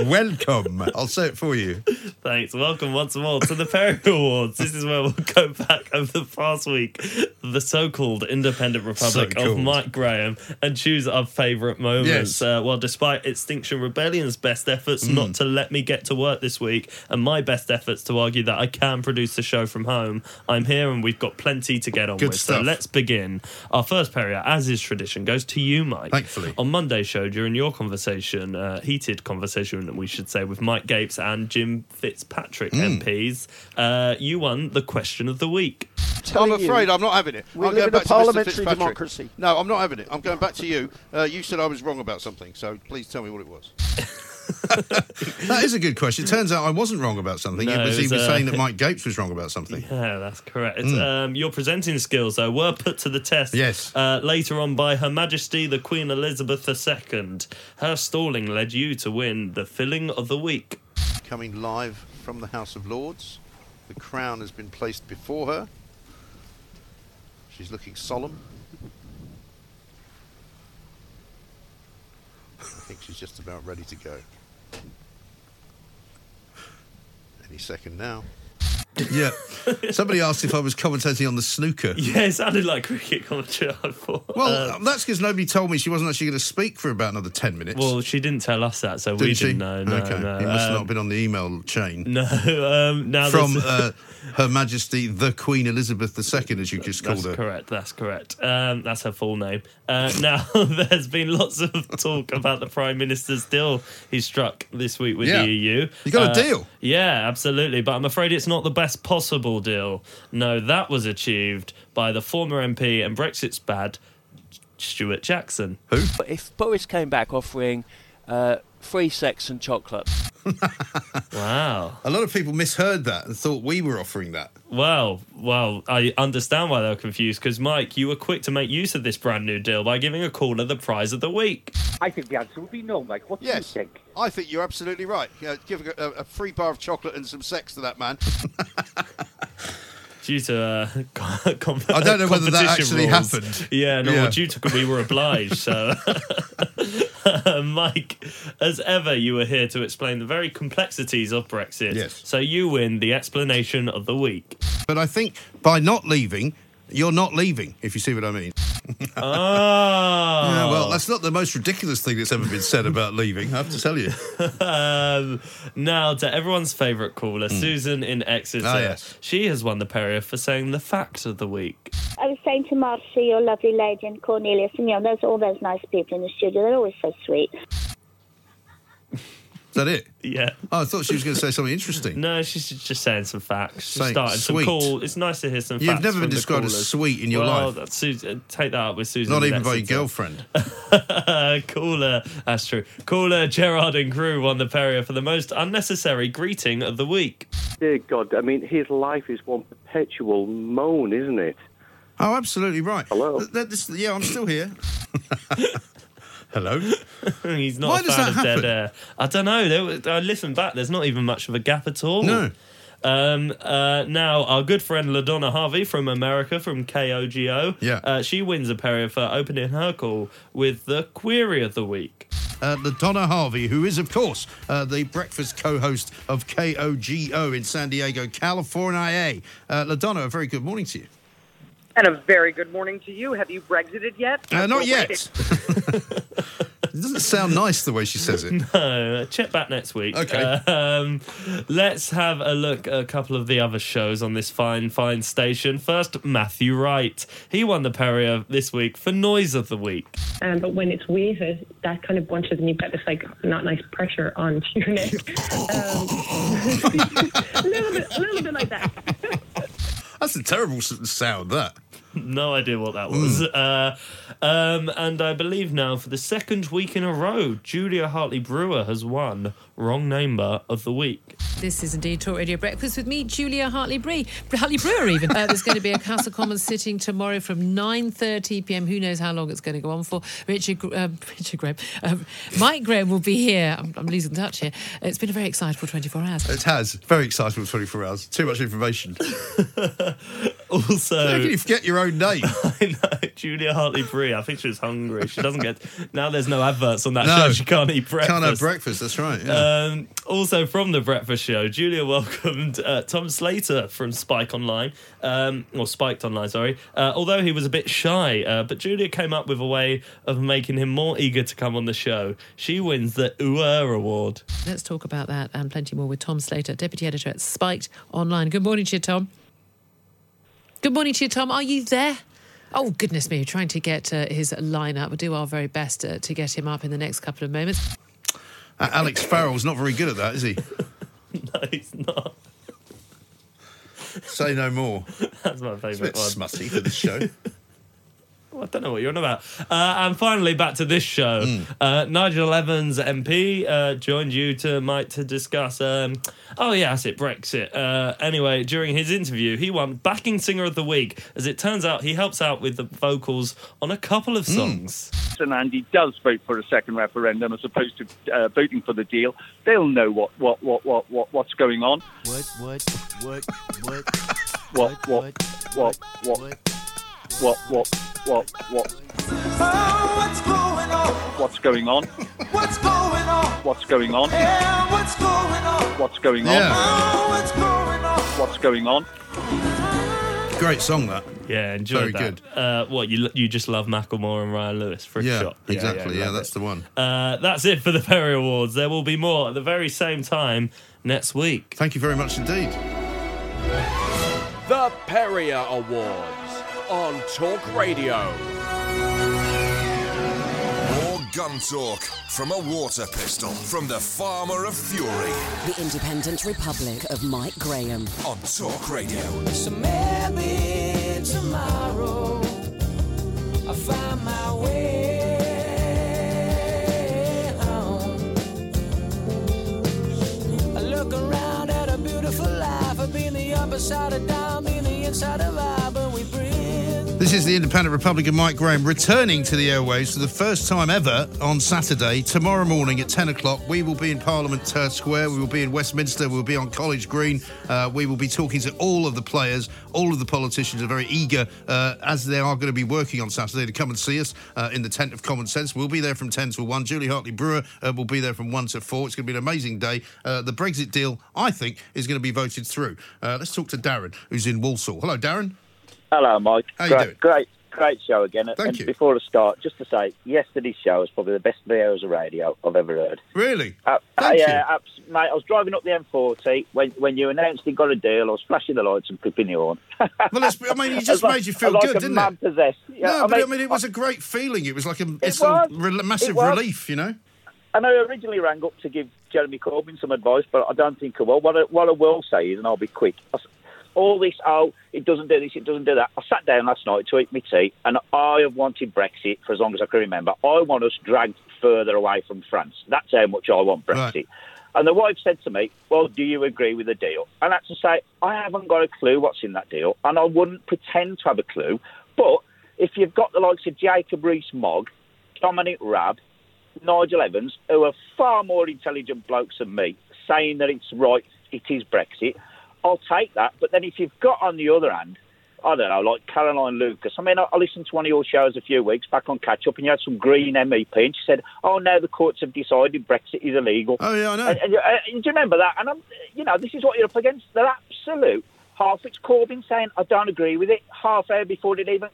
[0.07, 0.83] Welcome.
[0.95, 1.83] I'll say it for you.
[2.23, 2.55] Thanks.
[2.55, 4.59] Welcome once more to the Perry Awards.
[4.59, 7.01] This is where we'll go back over the past week,
[7.43, 9.61] the so-called Independent Republic of So-called.
[9.61, 12.41] Mike Graham, and choose our favourite moments.
[12.41, 12.43] Yes.
[12.43, 15.15] Uh, well, despite Extinction Rebellion's best efforts Mm.
[15.15, 18.43] not to let me get to work this week, and my best efforts to argue
[18.45, 21.91] that I can produce the show from home, I'm here and we've got plenty to
[21.91, 22.41] get on Good with.
[22.41, 23.41] So let's begin.
[23.71, 26.11] Our first Perrier, as is tradition, goes to you, Mike.
[26.13, 26.55] Thankfully.
[26.59, 31.19] On Monday's show, during your conversation, uh, heated conversation, we should say, with Mike Gapes
[31.19, 33.01] and Jim Fitzpatrick Mm.
[33.03, 33.47] MPs,
[33.77, 35.89] uh, you won the question of the week.
[36.37, 37.45] I'm afraid I'm not having it.
[37.55, 39.29] we I'm live going in a back to parliamentary democracy.
[39.39, 40.09] No, I'm not having it.
[40.11, 40.89] I'm going back to you.
[41.13, 43.73] Uh, you said I was wrong about something, so please tell me what it was.
[45.49, 46.25] That is a good question.
[46.25, 47.67] It turns out I wasn't wrong about something.
[47.67, 49.51] No, it was, it was, he was uh, saying that Mike Gapes was wrong about
[49.51, 49.85] something.
[49.91, 50.79] Yeah, that's correct.
[50.79, 51.01] Mm.
[51.01, 53.95] Um, your presenting skills, though, were put to the test Yes.
[53.95, 57.39] uh, later on by Her Majesty the Queen Elizabeth II.
[57.77, 60.81] Her stalling led you to win the filling of the week.
[61.25, 63.39] Coming live from the House of Lords.
[63.89, 65.69] The crown has been placed before her.
[67.51, 68.39] She's looking solemn.
[72.93, 74.19] Think she's just about ready to go.
[77.49, 78.23] Any second now.
[79.11, 79.31] Yeah.
[79.93, 81.95] Somebody asked if I was commentating on the snooker.
[82.03, 84.25] Yeah, it sounded like cricket commentary, I thought.
[84.37, 87.11] Well, Uh, that's because nobody told me she wasn't actually going to speak for about
[87.13, 87.79] another 10 minutes.
[87.79, 89.45] well, she didn't tell us that, so Didn't we she?
[89.47, 89.85] didn't know.
[89.85, 90.19] No, okay.
[90.21, 90.39] no.
[90.41, 92.05] He must Um, not have been on the email chain.
[92.13, 93.93] No, um, now From uh,
[94.35, 97.35] Her Majesty the Queen Elizabeth II, as you just called That's her.
[97.37, 97.69] correct.
[97.69, 98.37] That's correct.
[98.43, 99.63] Um, that's her full name.
[99.89, 103.81] Uh, now, there's been lots of talk about the Prime Minister's deal
[104.11, 105.43] he struck this week with Yeah.
[105.43, 105.89] the EU.
[106.05, 106.67] You got a Uh, deal?
[106.81, 107.81] Yeah, absolutely.
[107.81, 110.03] But I'm afraid it's not the best possible deal.
[110.31, 113.99] No, that was achieved by the former MP and Brexit's bad,
[114.79, 115.79] Stewart Jackson.
[115.87, 116.03] Who?
[116.27, 117.85] If Boris came back offering
[118.27, 120.09] uh, free sex and chocolate,
[121.33, 121.99] Wow.
[122.05, 124.51] A lot of people misheard that and thought we were offering that.
[124.71, 128.71] Well, well, I understand why they were confused because, Mike, you were quick to make
[128.71, 131.75] use of this brand new deal by giving a caller the prize of the week.
[132.01, 133.29] I think the answer would be no, Mike.
[133.29, 134.01] What do Yes, you think?
[134.17, 135.31] I think you're absolutely right.
[135.41, 138.19] Yeah, giving a, a free bar of chocolate and some sex to that man.
[140.23, 140.89] due to uh,
[141.61, 143.33] com- I don't know whether that actually rules.
[143.33, 143.69] happened.
[143.71, 144.31] Yeah, no, Yeah.
[144.31, 145.57] due to we were obliged.
[145.59, 145.95] So,
[147.65, 148.25] Mike,
[148.61, 151.95] as ever, you were here to explain the very complexities of Brexit.
[151.95, 152.21] Yes.
[152.25, 154.61] So you win the explanation of the week.
[154.87, 156.55] But I think by not leaving,
[156.95, 158.53] you're not leaving, if you see what I mean.
[159.17, 159.23] Oh,
[160.53, 163.59] Yeah, well, that's not the most ridiculous thing that's ever been said about leaving, I
[163.59, 164.11] have to tell you.
[164.61, 165.41] um,
[165.77, 168.67] now to everyone's favourite caller, Susan in Exeter.
[168.67, 169.17] Ah, yes.
[169.21, 171.93] She has won the Perrier for saying the fact of the week.
[172.19, 175.39] I was saying to Marcia, your lovely lady, and Cornelius, and you know, there's all
[175.39, 176.63] those nice people in the studio.
[176.63, 177.51] They're always so sweet.
[179.73, 180.07] Is that it?
[180.23, 180.51] Yeah.
[180.71, 182.21] Oh, I thought she was going to say something interesting.
[182.21, 183.85] No, she's just saying some facts.
[183.85, 184.65] She's Saying starting sweet.
[184.67, 185.03] some cool.
[185.03, 185.79] It's nice to hear some.
[185.81, 186.89] You've facts never been from the described as callers.
[186.89, 187.75] sweet in your well, life.
[187.77, 189.33] That's Susan, uh, take that up with Susan.
[189.33, 189.95] Not even by your Exeter.
[190.01, 190.45] girlfriend.
[191.69, 192.85] Caller, that's true.
[193.07, 197.49] Caller Gerard and Crewe won the Perrier for the most unnecessary greeting of the week.
[197.81, 201.57] Dear God, I mean, his life is one perpetual moan, isn't it?
[202.21, 203.07] Oh, absolutely right.
[203.09, 203.39] Hello?
[203.39, 204.71] Th- th- this- yeah, I'm still here.
[206.53, 206.79] Hello?
[207.45, 208.63] He's not Why a does fan that of happen?
[208.63, 208.93] dead air.
[209.19, 209.69] I don't know.
[209.99, 210.75] There, I listened back.
[210.75, 212.23] There's not even much of a gap at all.
[212.23, 212.51] No.
[213.05, 218.01] Um, uh, now, our good friend LaDona Harvey from America, from KOGO, Yeah.
[218.05, 222.29] uh, she wins a Perrier for opening her call with the query of the week.
[222.61, 227.65] Uh, LaDona Harvey, who is, of course, uh, the breakfast co host of KOGO in
[227.65, 229.41] San Diego, California.
[229.69, 231.07] Uh, LaDona, a very good morning to you.
[231.97, 233.33] And a very good morning to you.
[233.35, 234.53] Have you Brexited yet?
[234.53, 235.29] Uh, not yet.
[236.95, 238.53] It doesn't sound nice the way she says it.
[238.75, 240.15] No, check back next week.
[240.15, 240.43] Okay.
[240.43, 241.23] Um,
[241.69, 245.23] let's have a look at a couple of the other shows on this fine, fine
[245.23, 245.79] station.
[245.79, 247.25] First, Matthew Wright.
[247.49, 250.07] He won the Perrier this week for Noise of the Week.
[250.43, 253.65] Um, but when it's weighted, that kind of bunches and you've got this like not
[253.65, 255.13] nice pressure on your neck.
[255.71, 256.09] Um,
[257.55, 259.42] a little bit, a little bit like that.
[260.23, 261.77] That's a terrible sound, that.
[262.15, 263.41] No idea what that was.
[263.41, 263.51] Mm.
[263.53, 263.97] Uh,
[264.41, 268.85] Um, and I believe now for the second week in a row, Julia Hartley Brewer
[268.85, 269.53] has won
[269.83, 271.37] Wrong Number of the Week.
[271.59, 275.09] This is indeed Talk Radio Breakfast with me, Julia Hartley Bree, Hartley Brewer.
[275.09, 278.87] Even uh, there's going to be a Castle Commons sitting tomorrow from 9:30 p.m.
[278.87, 280.23] Who knows how long it's going to go on for?
[280.47, 282.27] Richard, um, Richard Graham, um,
[282.59, 283.75] Mike Graham will be here.
[283.77, 284.71] I'm, I'm, losing touch here.
[285.03, 286.49] It's been a very excitable 24 hours.
[286.49, 288.27] It has very excitable 24 hours.
[288.29, 289.17] Too much information.
[290.71, 292.43] also, How can you forget your own name?
[292.81, 294.33] I know Julia Hartley Bree.
[294.33, 295.27] I think she's hungry.
[295.27, 295.79] She doesn't get
[296.13, 296.31] now.
[296.31, 297.37] There's no adverts on that No.
[297.37, 297.53] show.
[297.53, 298.31] She can't eat breakfast.
[298.31, 299.01] Can't have breakfast.
[299.01, 299.41] That's right.
[299.43, 299.72] Yeah.
[299.73, 304.93] Um, also from the breakfast show, Julia welcomed uh, Tom Slater from Spike Online,
[305.23, 306.79] um, or Spiked Online, sorry.
[306.95, 310.03] Uh, although he was a bit shy, uh, but Julia came up with a way
[310.27, 312.37] of making him more eager to come on the show.
[312.57, 314.43] She wins the UR award.
[314.67, 318.49] Let's talk about that and plenty more with Tom Slater, deputy editor at Spiked Online.
[318.51, 319.29] Good morning to you, Tom.
[320.83, 321.51] Good morning to you, Tom.
[321.51, 322.19] Are you there?
[322.75, 325.11] Oh, goodness me, trying to get uh, his line up.
[325.11, 327.51] We'll do our very best uh, to get him up in the next couple of
[327.51, 327.97] moments.
[328.93, 330.57] Alex Farrell's not very good at that, is he?
[331.33, 332.35] no, he's not.
[334.25, 335.05] Say no more.
[335.43, 336.29] That's my It's a favourite bit one.
[336.31, 337.19] smutty for this show.
[338.61, 339.43] I don't know what you're on about.
[339.71, 341.45] Uh, and finally, back to this show.
[341.45, 341.63] Hmm.
[341.81, 345.81] Uh, Nigel Evans, MP, uh, joined you to Mike to discuss.
[345.81, 346.15] Um,
[346.59, 347.75] oh yeah, that's it, Brexit.
[347.75, 351.23] Uh, anyway, during his interview, he won Backing Singer of the Week.
[351.35, 354.39] As it turns out, he helps out with the vocals on a couple Hmm.
[354.39, 355.11] of songs.
[355.41, 359.05] and Andy does vote for a second referendum as opposed to uh, voting for the
[359.05, 359.35] deal,
[359.65, 362.01] they'll know what, what, what, what, what what's going on.
[362.27, 362.85] What, what,
[363.23, 363.45] what,
[363.93, 364.07] what,
[364.73, 365.39] What, what, what, what,
[365.77, 366.72] what, what, what,
[367.41, 367.91] what, what's
[368.25, 368.47] going
[370.91, 371.15] on?
[371.39, 372.05] what's going on?
[372.53, 373.45] What's going on?
[373.65, 374.31] What's going on?
[374.31, 375.83] Yeah, what's going on?
[375.99, 376.53] What's going on?
[376.55, 376.73] Yeah.
[376.75, 378.21] Oh, what's going on?
[378.39, 380.59] What's going on?
[380.59, 381.25] Great song, that.
[381.49, 382.57] Yeah, enjoyed Very that.
[382.57, 385.57] Uh, what you you just love Macklemore and Ryan Lewis for a Yeah, shot.
[385.69, 386.19] exactly.
[386.19, 386.55] Yeah, love that's it.
[386.55, 386.85] the one.
[386.97, 388.75] Uh, that's it for the Perry Awards.
[388.75, 390.71] There will be more at the very same time
[391.03, 391.75] next week.
[391.77, 392.71] Thank you very much indeed.
[394.69, 396.42] The Perrier Awards
[396.93, 398.19] on Talk Radio.
[401.01, 405.33] More gun talk from a water pistol from the farmer of fury
[405.67, 408.07] The Independent Republic of Mike Graham.
[408.27, 409.23] on Talk Radio.
[409.47, 412.43] So maybe tomorrow
[413.67, 415.25] I'll find my way
[417.61, 418.35] home.
[420.77, 423.01] I look around at a beautiful life.
[423.01, 425.82] I've been the upside of down, been the inside of out, but we breathe.
[427.33, 430.91] This is the Independent Republican Mike Graham returning to the airwaves for the first time
[430.91, 432.21] ever on Saturday.
[432.21, 435.31] Tomorrow morning at 10 o'clock, we will be in Parliament Square.
[435.31, 436.29] We will be in Westminster.
[436.29, 437.41] We will be on College Green.
[437.71, 439.71] Uh, we will be talking to all of the players.
[439.95, 443.23] All of the politicians are very eager, uh, as they are going to be working
[443.23, 445.75] on Saturday, to come and see us uh, in the tent of common sense.
[445.75, 446.85] We'll be there from 10 to 1.
[446.85, 449.07] Julia Hartley Brewer uh, will be there from 1 to 4.
[449.07, 450.03] It's going to be an amazing day.
[450.23, 452.99] Uh, the Brexit deal, I think, is going to be voted through.
[453.23, 455.01] Let's talk to Darren, who's in Walsall.
[455.01, 455.55] Hello, Darren.
[456.13, 456.67] Hello, Mike.
[456.77, 457.17] How you great, doing?
[457.21, 458.45] Great, great show again.
[458.55, 458.85] Thank and you.
[458.85, 462.11] Before I start, just to say, yesterday's show was probably the best three hours of
[462.11, 463.19] radio I've ever heard.
[463.35, 463.77] Really?
[463.87, 465.31] Uh, Thank uh, yeah, abs- mate.
[465.31, 468.25] I was driving up the M40 when when you announced you got a deal.
[468.25, 469.79] I was flashing the lights and clipping the horn.
[469.99, 472.41] Well, it's, I mean, it just like- made you feel like good, didn't it?
[472.41, 472.79] possessed.
[472.93, 474.67] Yeah, no, I but I mean, mean, it was a great feeling.
[474.67, 475.69] It was like a It it's a was.
[475.73, 477.15] re- massive relief, you know.
[477.75, 481.19] And I originally rang up to give Jeremy Corbyn some advice, but I don't think
[481.19, 481.41] I will.
[481.41, 483.15] What I, what I will say is, and I'll be quick.
[483.33, 483.39] I
[483.95, 486.11] All this, oh, it doesn't do this, it doesn't do that.
[486.17, 489.53] I sat down last night to eat my tea, and I have wanted Brexit for
[489.53, 490.33] as long as I can remember.
[490.43, 492.75] I want us dragged further away from France.
[492.89, 494.27] That's how much I want Brexit.
[494.75, 497.29] And the wife said to me, Well, do you agree with the deal?
[497.43, 500.19] And I had to say, I haven't got a clue what's in that deal, and
[500.19, 501.79] I wouldn't pretend to have a clue.
[502.17, 502.39] But
[502.79, 504.89] if you've got the likes of Jacob Rees Mogg,
[505.41, 506.19] Dominic Raab,
[506.83, 511.63] Nigel Evans, who are far more intelligent blokes than me, saying that it's right, it
[511.69, 512.37] is Brexit,
[512.85, 513.55] I'll take that.
[513.61, 515.19] But then if you've got on the other hand,
[515.65, 517.13] I don't know, like Caroline Lucas.
[517.19, 519.39] I mean, I, I listened to one of your shows a few weeks back on
[519.39, 522.41] Catch Up, and you had some Green MEP, and she said, "Oh, now the courts
[522.41, 524.47] have decided Brexit is illegal." Oh yeah, I know.
[524.49, 525.75] And, and, uh, do you remember that?
[525.79, 526.03] And I'm,
[526.35, 527.47] you know, this is what you're up against.
[527.55, 528.45] They're absolute.
[528.75, 532.09] Half it's Corbyn saying, "I don't agree with it." Half hour before it even.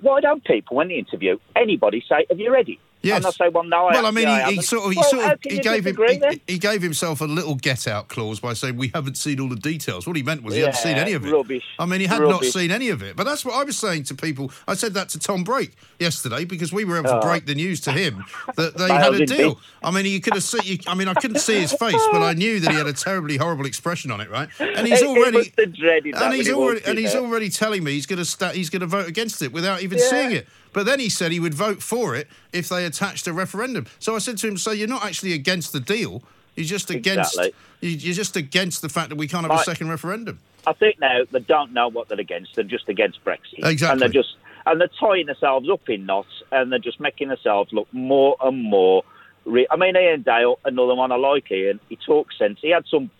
[0.00, 3.16] Why don't people, when they interview anybody, say, "Have you read it?" Yes.
[3.16, 4.96] And I say, well, no, I well, I mean, I he, he sort of, he
[4.98, 8.52] Well, sort of, he gave him, he, he gave himself a little get-out clause by
[8.52, 10.06] saying we haven't seen all the details.
[10.06, 11.32] What he meant was he hadn't seen any of it.
[11.32, 11.64] rubbish.
[11.78, 13.16] I mean, he had not seen any of it.
[13.16, 14.50] But that's what I was saying to people.
[14.68, 17.22] I said that to Tom Brake yesterday because we were able to Oh.
[17.22, 18.24] break the news to him
[18.56, 19.58] that they had a deal.
[19.82, 20.60] I mean, you could have seen.
[20.64, 22.92] You, I mean, I couldn't see his face, but I knew that he had a
[22.92, 24.48] terribly horrible expression on it, right?
[24.60, 28.06] And he's already was the dreaded and he's already and he's already telling me he's
[28.06, 30.04] going to sta he's going to vote against it without even Yeah.
[30.10, 30.48] seeing it.
[30.72, 33.86] But then he said he would vote for it if they attached a referendum.
[33.98, 36.22] So I said to him, "So you're not actually against the deal?
[36.56, 37.54] You're just against Exactly.
[37.80, 41.00] you- you're just against the fact that we can't have a second referendum." I think
[41.00, 42.54] now they don't know what they're against.
[42.54, 43.64] They're just against Brexit.
[43.64, 43.92] Exactly.
[43.92, 47.72] And they're just and they're tying themselves up in knots, and they're just making themselves
[47.72, 49.02] look more and more.
[49.46, 51.50] Re- I mean, Iain Dale, another one I like.
[51.50, 52.58] Ian, he talks sense.
[52.60, 53.10] He had some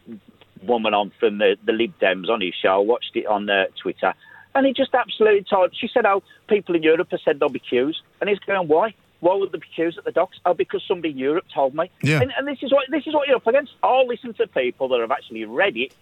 [0.63, 2.75] woman on from the, the Lib Dems on his show.
[2.75, 4.13] I watched it on uh, Twitter,
[4.55, 5.75] and he just absolutely told.
[5.77, 8.95] She said, "Oh, people in Europe have said there'll be queues," and he's going, "Why?
[9.21, 10.39] Why would there be queues at the docks?
[10.47, 12.21] Oh, because somebody in Europe told me." Yeah.
[12.23, 13.73] And, and this is what this is what you're up against.
[13.83, 15.93] I'll listen to people that have actually read it.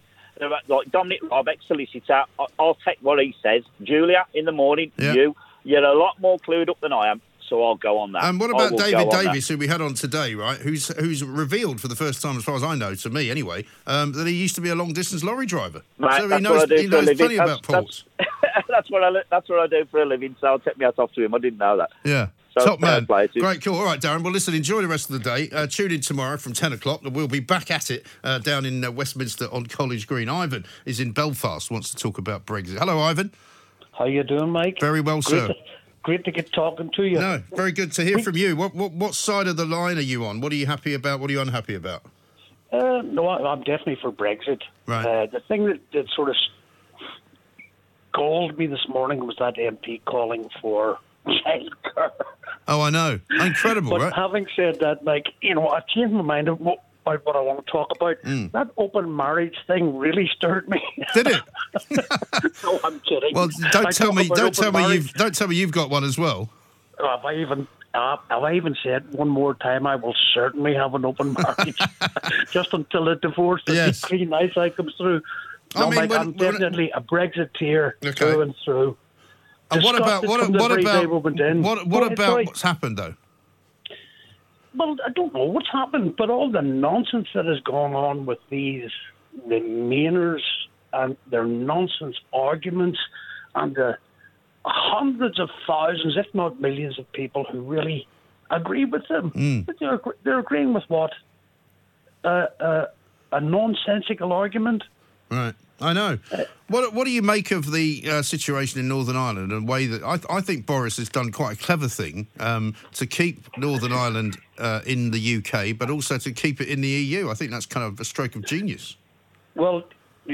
[0.69, 3.65] Like Dominic Raab, ex-solicitor, I- I'll take what he says.
[3.83, 5.13] Julia, in the morning, Yeah.
[5.15, 8.23] you, you're a lot more clued up than I am, so I'll go on that.
[8.23, 9.25] And what about David go on that.
[9.33, 10.57] Davis, who we had on today, right?
[10.57, 13.65] Who's who's revealed for the first time, as far as I know, to me anyway,
[13.89, 15.83] um, that he used to be a long distance lorry driver.
[15.99, 18.05] Right, so he knows what I do he knows plenty That's- about ports.
[18.69, 20.37] that's what I li- that's what I do for a living.
[20.41, 21.35] So I'll take my hat off to him.
[21.35, 21.91] I didn't know that.
[22.05, 22.29] Yeah.
[22.59, 23.07] So Top man.
[23.07, 23.41] play to him.
[23.41, 23.77] Great, cool.
[23.77, 24.23] All right, Darren.
[24.23, 25.49] Well, listen, enjoy the rest of the day.
[25.55, 28.65] Uh, tune in tomorrow from 10 o'clock, and we'll be back at it uh, down
[28.65, 30.29] in uh, Westminster on College Green.
[30.29, 32.79] Ivan is in Belfast, wants to talk about Brexit.
[32.79, 33.33] Hello, Ivan.
[33.93, 34.79] How you doing, Mike?
[34.81, 35.49] Very well, great sir.
[35.49, 35.55] To,
[36.03, 37.19] great to get talking to you.
[37.19, 38.57] No, very good to hear from you.
[38.57, 40.41] What, what what side of the line are you on?
[40.41, 41.21] What are you happy about?
[41.21, 42.03] What are you unhappy about?
[42.73, 44.63] Uh, no, I- I'm definitely for Brexit.
[44.87, 45.05] Right.
[45.05, 46.37] Uh, the thing that, that sort of
[48.15, 52.11] galled me this morning was that MP calling for childcare.
[52.67, 53.19] Oh, I know.
[53.41, 54.13] Incredible, But right?
[54.13, 57.71] having said that, like you know, I changed my mind about what I want to
[57.73, 58.17] talk about.
[58.23, 58.53] Mm.
[58.53, 60.81] That open marriage thing really stirred me.
[61.15, 61.43] Did it?
[62.65, 63.33] no, I'm kidding.
[63.35, 64.29] Well, don't I tell me.
[64.29, 65.13] Don't tell me you've.
[65.15, 66.51] Don't tell me you've got one as well.
[66.99, 69.87] Uh, Have I even uh, have I even said one more time?
[69.87, 71.79] I will certainly have an open marriage,
[72.51, 74.01] just until the divorce, the Yes.
[74.03, 75.23] decree night I comes through.
[75.75, 78.13] I No, mean, Mike, when- I'm when- definitely a Brexiteer Okay.
[78.13, 78.97] through and through.
[79.71, 80.49] And what about what?
[80.51, 81.63] What about we went in.
[81.63, 81.87] what?
[81.87, 82.45] What about sorry.
[82.47, 83.15] what's happened though?
[84.75, 88.39] Well, I don't know what's happened, but all the nonsense that has gone on with
[88.49, 88.91] these
[89.47, 90.43] Remainers
[90.93, 92.99] and their nonsense arguments
[93.55, 93.99] and the
[94.65, 98.07] hundreds of thousands, if not millions, of people who really
[98.51, 99.31] agree with them.
[99.33, 99.67] Mm.
[99.67, 101.13] But they're, they're agreeing with what?
[102.25, 102.87] Uh, uh,
[103.33, 104.83] a nonsensical argument?
[105.31, 106.19] Right, I know.
[106.69, 110.03] What What do you make of the uh, situation in Northern Ireland and way that
[110.03, 114.39] I, I think Boris has done quite a clever thing um, to keep Northern Ireland
[114.59, 117.31] uh, in the UK, but also to keep it in the EU.
[117.31, 118.97] I think that's kind of a stroke of genius.
[119.55, 119.85] Well,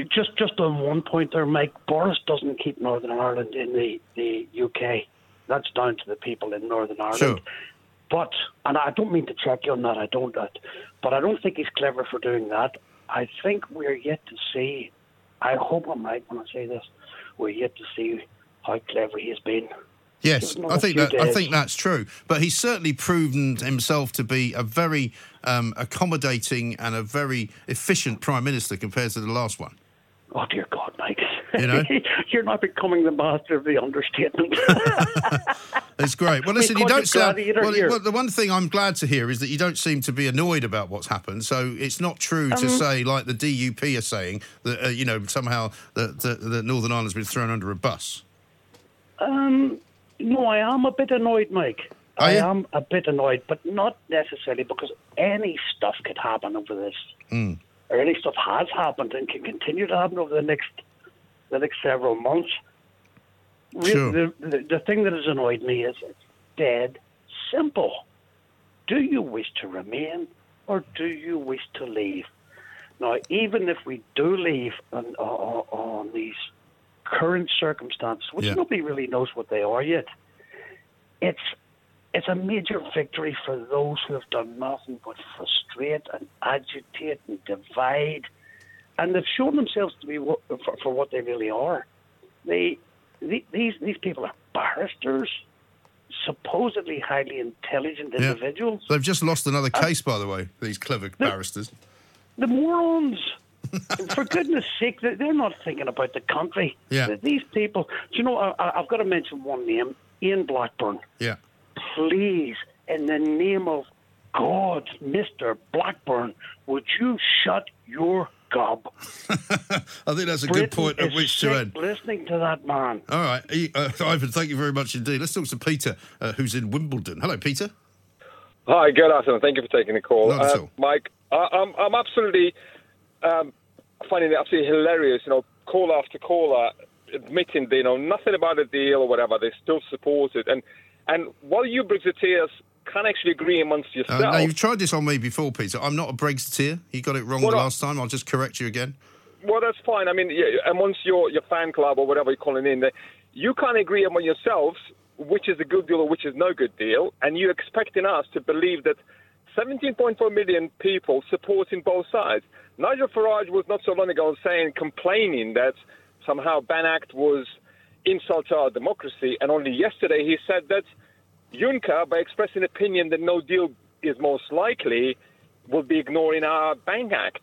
[0.03, 4.47] just just on one point there, Mike, Boris doesn't keep Northern Ireland in the, the
[4.61, 5.07] UK.
[5.47, 7.19] That's down to the people in Northern Ireland.
[7.19, 7.37] Sure.
[8.09, 8.31] But,
[8.65, 10.35] and I don't mean to check you on that, I don't,
[11.01, 12.77] but I don't think he's clever for doing that.
[13.09, 14.91] I think we're yet to see,
[15.41, 16.83] I hope I'm right when I say this,
[17.37, 18.23] we're yet to see
[18.63, 19.67] how clever he has been.
[20.21, 22.07] Yes, I think that I think that's true.
[22.27, 28.21] But he's certainly proven himself to be a very um, accommodating and a very efficient
[28.21, 29.77] prime minister compared to the last one.
[30.33, 31.19] Oh, dear God, Mike.
[31.59, 31.83] You know?
[32.29, 34.55] You're not becoming the master of the understatement.
[35.97, 36.45] It's great.
[36.45, 37.37] Well, listen, you you don't sound.
[37.37, 40.11] Well, well, the one thing I'm glad to hear is that you don't seem to
[40.11, 41.45] be annoyed about what's happened.
[41.45, 45.05] So it's not true to Um, say, like the DUP are saying, that uh, you
[45.05, 48.23] know somehow that, that, that Northern Ireland's been thrown under a bus.
[49.19, 49.79] Um,
[50.19, 51.79] no, I am a bit annoyed, Mike.
[52.17, 52.39] Are I you?
[52.39, 56.95] am a bit annoyed, but not necessarily because any stuff could happen over this,
[57.31, 57.57] Mm.
[57.89, 60.67] or any stuff has happened and can continue to happen over the next
[61.49, 62.49] the next several months.
[63.83, 64.11] Sure.
[64.11, 66.17] The, the, the thing that has annoyed me is it's
[66.57, 66.99] dead
[67.51, 68.05] simple.
[68.87, 70.27] Do you wish to remain
[70.67, 72.25] or do you wish to leave?
[72.99, 76.35] Now, even if we do leave on, on, on these
[77.03, 78.53] current circumstances, which Yeah.
[78.53, 80.05] nobody really knows what they are yet,
[81.21, 81.39] it's
[82.13, 87.43] it's a major victory for those who have done nothing but frustrate and agitate and
[87.43, 88.23] divide,
[88.97, 91.85] and they've shown themselves to be what, for, for what they really are.
[92.45, 92.77] They,
[93.21, 95.29] the these these people are barristers,
[96.25, 98.31] supposedly highly intelligent Yeah.
[98.31, 98.83] individuals.
[98.89, 100.49] They've just lost another case, by the way.
[100.61, 101.71] These clever barristers.
[102.37, 103.19] the morons.
[104.13, 106.77] For goodness sake, they- they're not thinking about the country.
[106.89, 107.15] Yeah.
[107.21, 110.99] These people, do you know, I- I've got to mention one name Ian Blackburn.
[111.19, 111.35] Yeah.
[111.95, 112.55] Please
[112.87, 113.85] in the name of
[114.33, 115.57] God, Mr.
[115.71, 116.35] Blackburn,
[116.67, 118.87] would you shut your gob?
[120.07, 121.75] I think that's a Britain good point at which to end.
[121.75, 123.01] listening to that man.
[123.09, 123.43] All right,
[123.75, 125.19] uh, Ivan, thank you very much indeed.
[125.19, 127.19] Let's talk to Peter, uh, who's in Wimbledon.
[127.21, 127.69] Hello, Peter.
[128.67, 129.41] Hi, good afternoon.
[129.41, 130.29] Thank you for taking the call.
[130.29, 130.69] Not at Uh, all.
[130.77, 132.53] Mike, I, I'm, I'm absolutely
[133.21, 133.53] um,
[134.09, 136.71] finding it absolutely hilarious, you know, call after caller
[137.13, 140.47] admitting they know nothing about the deal or whatever, they still support it.
[140.47, 140.63] And,
[141.07, 142.49] and while you Brexiteers
[142.91, 145.79] can't actually agree amongst Uh, yourselves, now, you've tried this on me before, Peter.
[145.81, 146.79] I'm not a Brexiteer.
[146.91, 147.99] You got it wrong Well, the last time.
[147.99, 148.95] I'll just correct you again.
[149.43, 150.07] Well, that's fine.
[150.07, 152.83] I mean, yeah, amongst your, your fan club or whatever you're calling in,
[153.33, 154.77] you can't agree among yourselves
[155.17, 158.25] which is a good deal or which is no good deal, and you're expecting us
[158.33, 158.95] to believe that
[159.57, 162.43] 17.4 million people supporting both sides.
[162.77, 165.73] Nigel Farage was not so long ago saying, complaining that
[166.25, 167.47] somehow Benn Act was
[168.05, 170.83] insult to our democracy, and only yesterday he said that
[171.55, 173.69] Juncker, by expressing opinion that no deal
[174.03, 175.17] is most likely,
[175.67, 177.39] will be ignoring our Benn Act.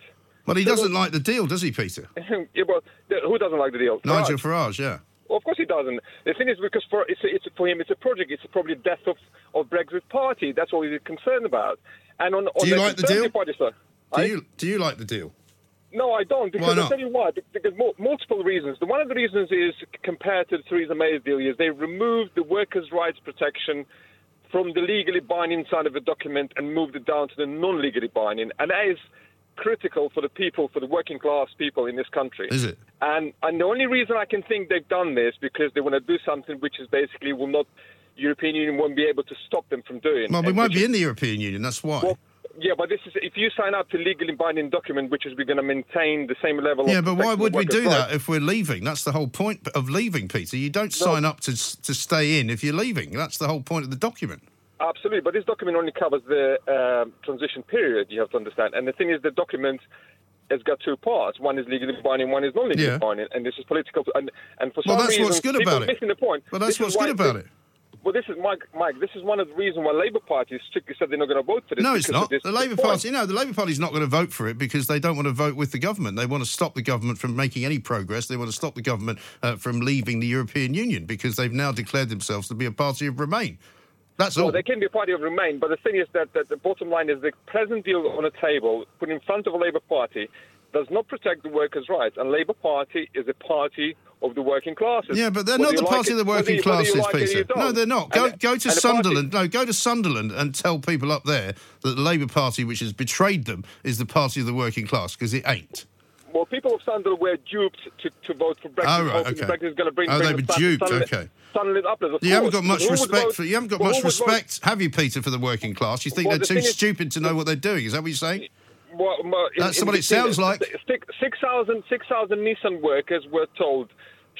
[0.46, 2.08] Well, he doesn't like the deal, does he, Peter?
[2.16, 2.80] yeah, well,
[3.24, 4.00] who doesn't like the deal?
[4.04, 4.40] Nigel Farage.
[4.74, 4.98] Farage, yeah.
[5.28, 6.00] Well, of course he doesn't.
[6.24, 8.30] The thing is, because for it's, it's for him, it's a project.
[8.30, 9.16] It's probably the death of
[9.54, 10.52] of Brexit Party.
[10.52, 11.78] That's all he's concerned about.
[12.18, 13.30] And on, on Do you the like the deal?
[13.30, 13.70] Party, sir,
[14.14, 15.32] Do I- you do you like the deal?
[15.93, 16.53] No, I don't.
[16.53, 17.30] Because I'll tell you why.
[17.30, 18.78] Be- Because multiple reasons.
[18.80, 22.30] The one of the reasons is compared to the Theresa May's deal is they removed
[22.34, 23.84] the workers' rights protection
[24.51, 28.09] from the legally binding side of the document and moved it down to the non-legally
[28.09, 28.99] binding, and that is
[29.57, 32.49] critical for the people, for the working class people in this country.
[32.51, 32.78] Is it?
[33.01, 36.01] And and the only reason I can think they've done this because they want to
[36.01, 37.66] do something which is basically will not
[38.16, 40.30] European Union won't be able to stop them from doing.
[40.30, 41.62] Well, we won't be in the European Union.
[41.62, 42.01] That's why.
[42.03, 42.18] Well,
[42.59, 45.44] yeah, but this is if you sign up to legally binding document, which is we're
[45.44, 46.88] going to maintain the same level.
[46.88, 48.84] yeah, but why would we do that if we're leaving?
[48.84, 50.57] That's the whole point of leaving, Peter.
[50.57, 51.07] You don't No.
[51.07, 53.11] sign up to to stay in if you're leaving.
[53.12, 54.42] That's the whole point of the document.
[54.80, 58.09] Absolutely, but this document only covers the um, transition period.
[58.11, 59.80] You have to understand, and the thing is, the document
[60.50, 61.38] has got two parts.
[61.40, 62.98] One is legally binding, one is non-legally Yeah.
[62.98, 64.05] binding, and this is political.
[64.14, 64.30] And,
[64.61, 65.86] and for Well, some that's reason, what's good about it.
[65.86, 66.42] missing the point.
[66.50, 67.46] Well, that's This what's good about it.
[68.05, 68.62] Well, this is Mike.
[68.74, 71.40] Mike, this is one of the reasons why Labour Party strictly said they're not going
[71.40, 71.84] to vote for this.
[71.84, 72.30] No, it's not.
[72.30, 72.88] The Labour point.
[72.88, 75.26] Party, no, the Labour Party's not going to vote for it because they don't want
[75.26, 76.16] to vote with the government.
[76.16, 78.26] They want to stop the government from making any progress.
[78.26, 81.70] They want to stop the government uh, from leaving the European Union because they've now
[81.70, 83.59] declared themselves to be a party of Remain.
[84.18, 84.53] That's well, all.
[84.53, 86.90] they can be a party of Remain, but the thing is that, that the bottom
[86.90, 90.28] line is the present deal on the table, put in front of a Labour Party,
[90.72, 94.74] does not protect the workers' rights, and Labour Party is a party of the working
[94.74, 95.18] classes.
[95.18, 96.92] Yeah, but they're Whether not the you like party of the working you- whether you
[96.92, 97.52] classes, like it or you Peter.
[97.58, 98.10] No, they're not.
[98.10, 99.32] Go, And- go to and the party- Sunderland.
[99.32, 102.92] No, go to Sunderland and tell people up there that the Labour Party, which has
[102.92, 105.86] betrayed them, is the party of the working class because it ain't.
[106.32, 109.00] Well, people of Sunderland were duped to, to vote for Brexit.
[109.00, 109.40] Oh, right, okay.
[109.42, 110.08] Brexit is going to bring.
[110.08, 111.28] Oh, they were us back to duped, Sunderland- okay.
[111.52, 113.44] Sunderland of You haven't got much respect vote- for.
[113.44, 116.06] You haven't got much would vote- respect, have you, Peter, for the working class?
[116.06, 117.84] You think Well, they're the too thing is- stupid to know what they're doing?
[117.84, 118.48] Is that what you're saying?
[118.95, 120.62] Well, well, That's in what it sounds like.
[120.86, 123.90] Six- 6,000 6,000 Nissan workers were told,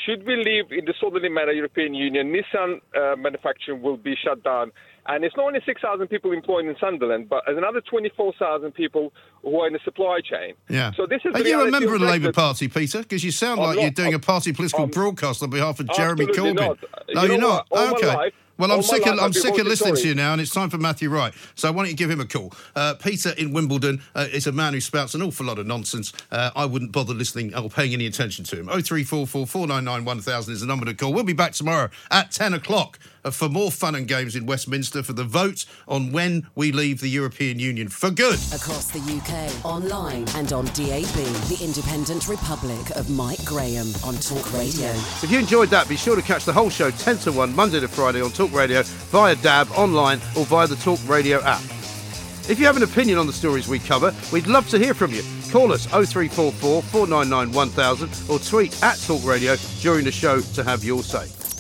[0.07, 4.43] should we leave in the disorderly manner European Union, Nissan uh, manufacturing will be shut
[4.43, 4.73] down.
[5.07, 9.59] And it's not only 6,000 people employed in Sunderland, but there's another 24,000 people who
[9.61, 10.55] are in the supply chain.
[10.69, 10.93] Yeah.
[10.97, 13.01] So this is Are you a member of the Labour Party, Peter?
[13.01, 13.83] Because you sound I'm like not.
[13.83, 16.55] you're doing a I'm- party political broadcast on behalf of Jeremy Corbyn.
[16.55, 16.79] not.
[17.15, 17.67] No, You you're not.
[17.73, 18.07] All my okay.
[18.15, 19.07] life- well, I'm sick.
[19.07, 21.33] Of, I'm sick of listening to you now, and it's time for Matthew Wright.
[21.55, 22.53] So why don't you give him a call?
[22.77, 26.13] Uh, Peter in Wimbledon uh, is a man who spouts an awful lot of nonsense.
[26.31, 28.69] Uh, I wouldn't bother listening or paying any attention to him.
[28.71, 31.13] Oh three four four four nine nine one thousand is the number to call.
[31.13, 35.03] We'll be back tomorrow at ten o'clock Uh, for more fun and games in Westminster
[35.03, 38.35] for the vote on when we leave the European Union for good.
[38.53, 41.15] Across the UK, online and on DAB,
[41.49, 44.91] the Independent Republic of Mike Graham on Talk Radio.
[45.23, 47.79] If you enjoyed that, be sure to catch the whole show 10 to 1 Monday
[47.81, 51.63] to Friday on Talk Radio via DAB, online, or via the Talk Radio app.
[52.49, 55.13] If you have an opinion on the stories we cover, we'd love to hear from
[55.13, 55.23] you.
[55.53, 60.83] Call us 0344 499 1000 or tweet at Talk Radio during the show to have
[60.83, 61.29] your say.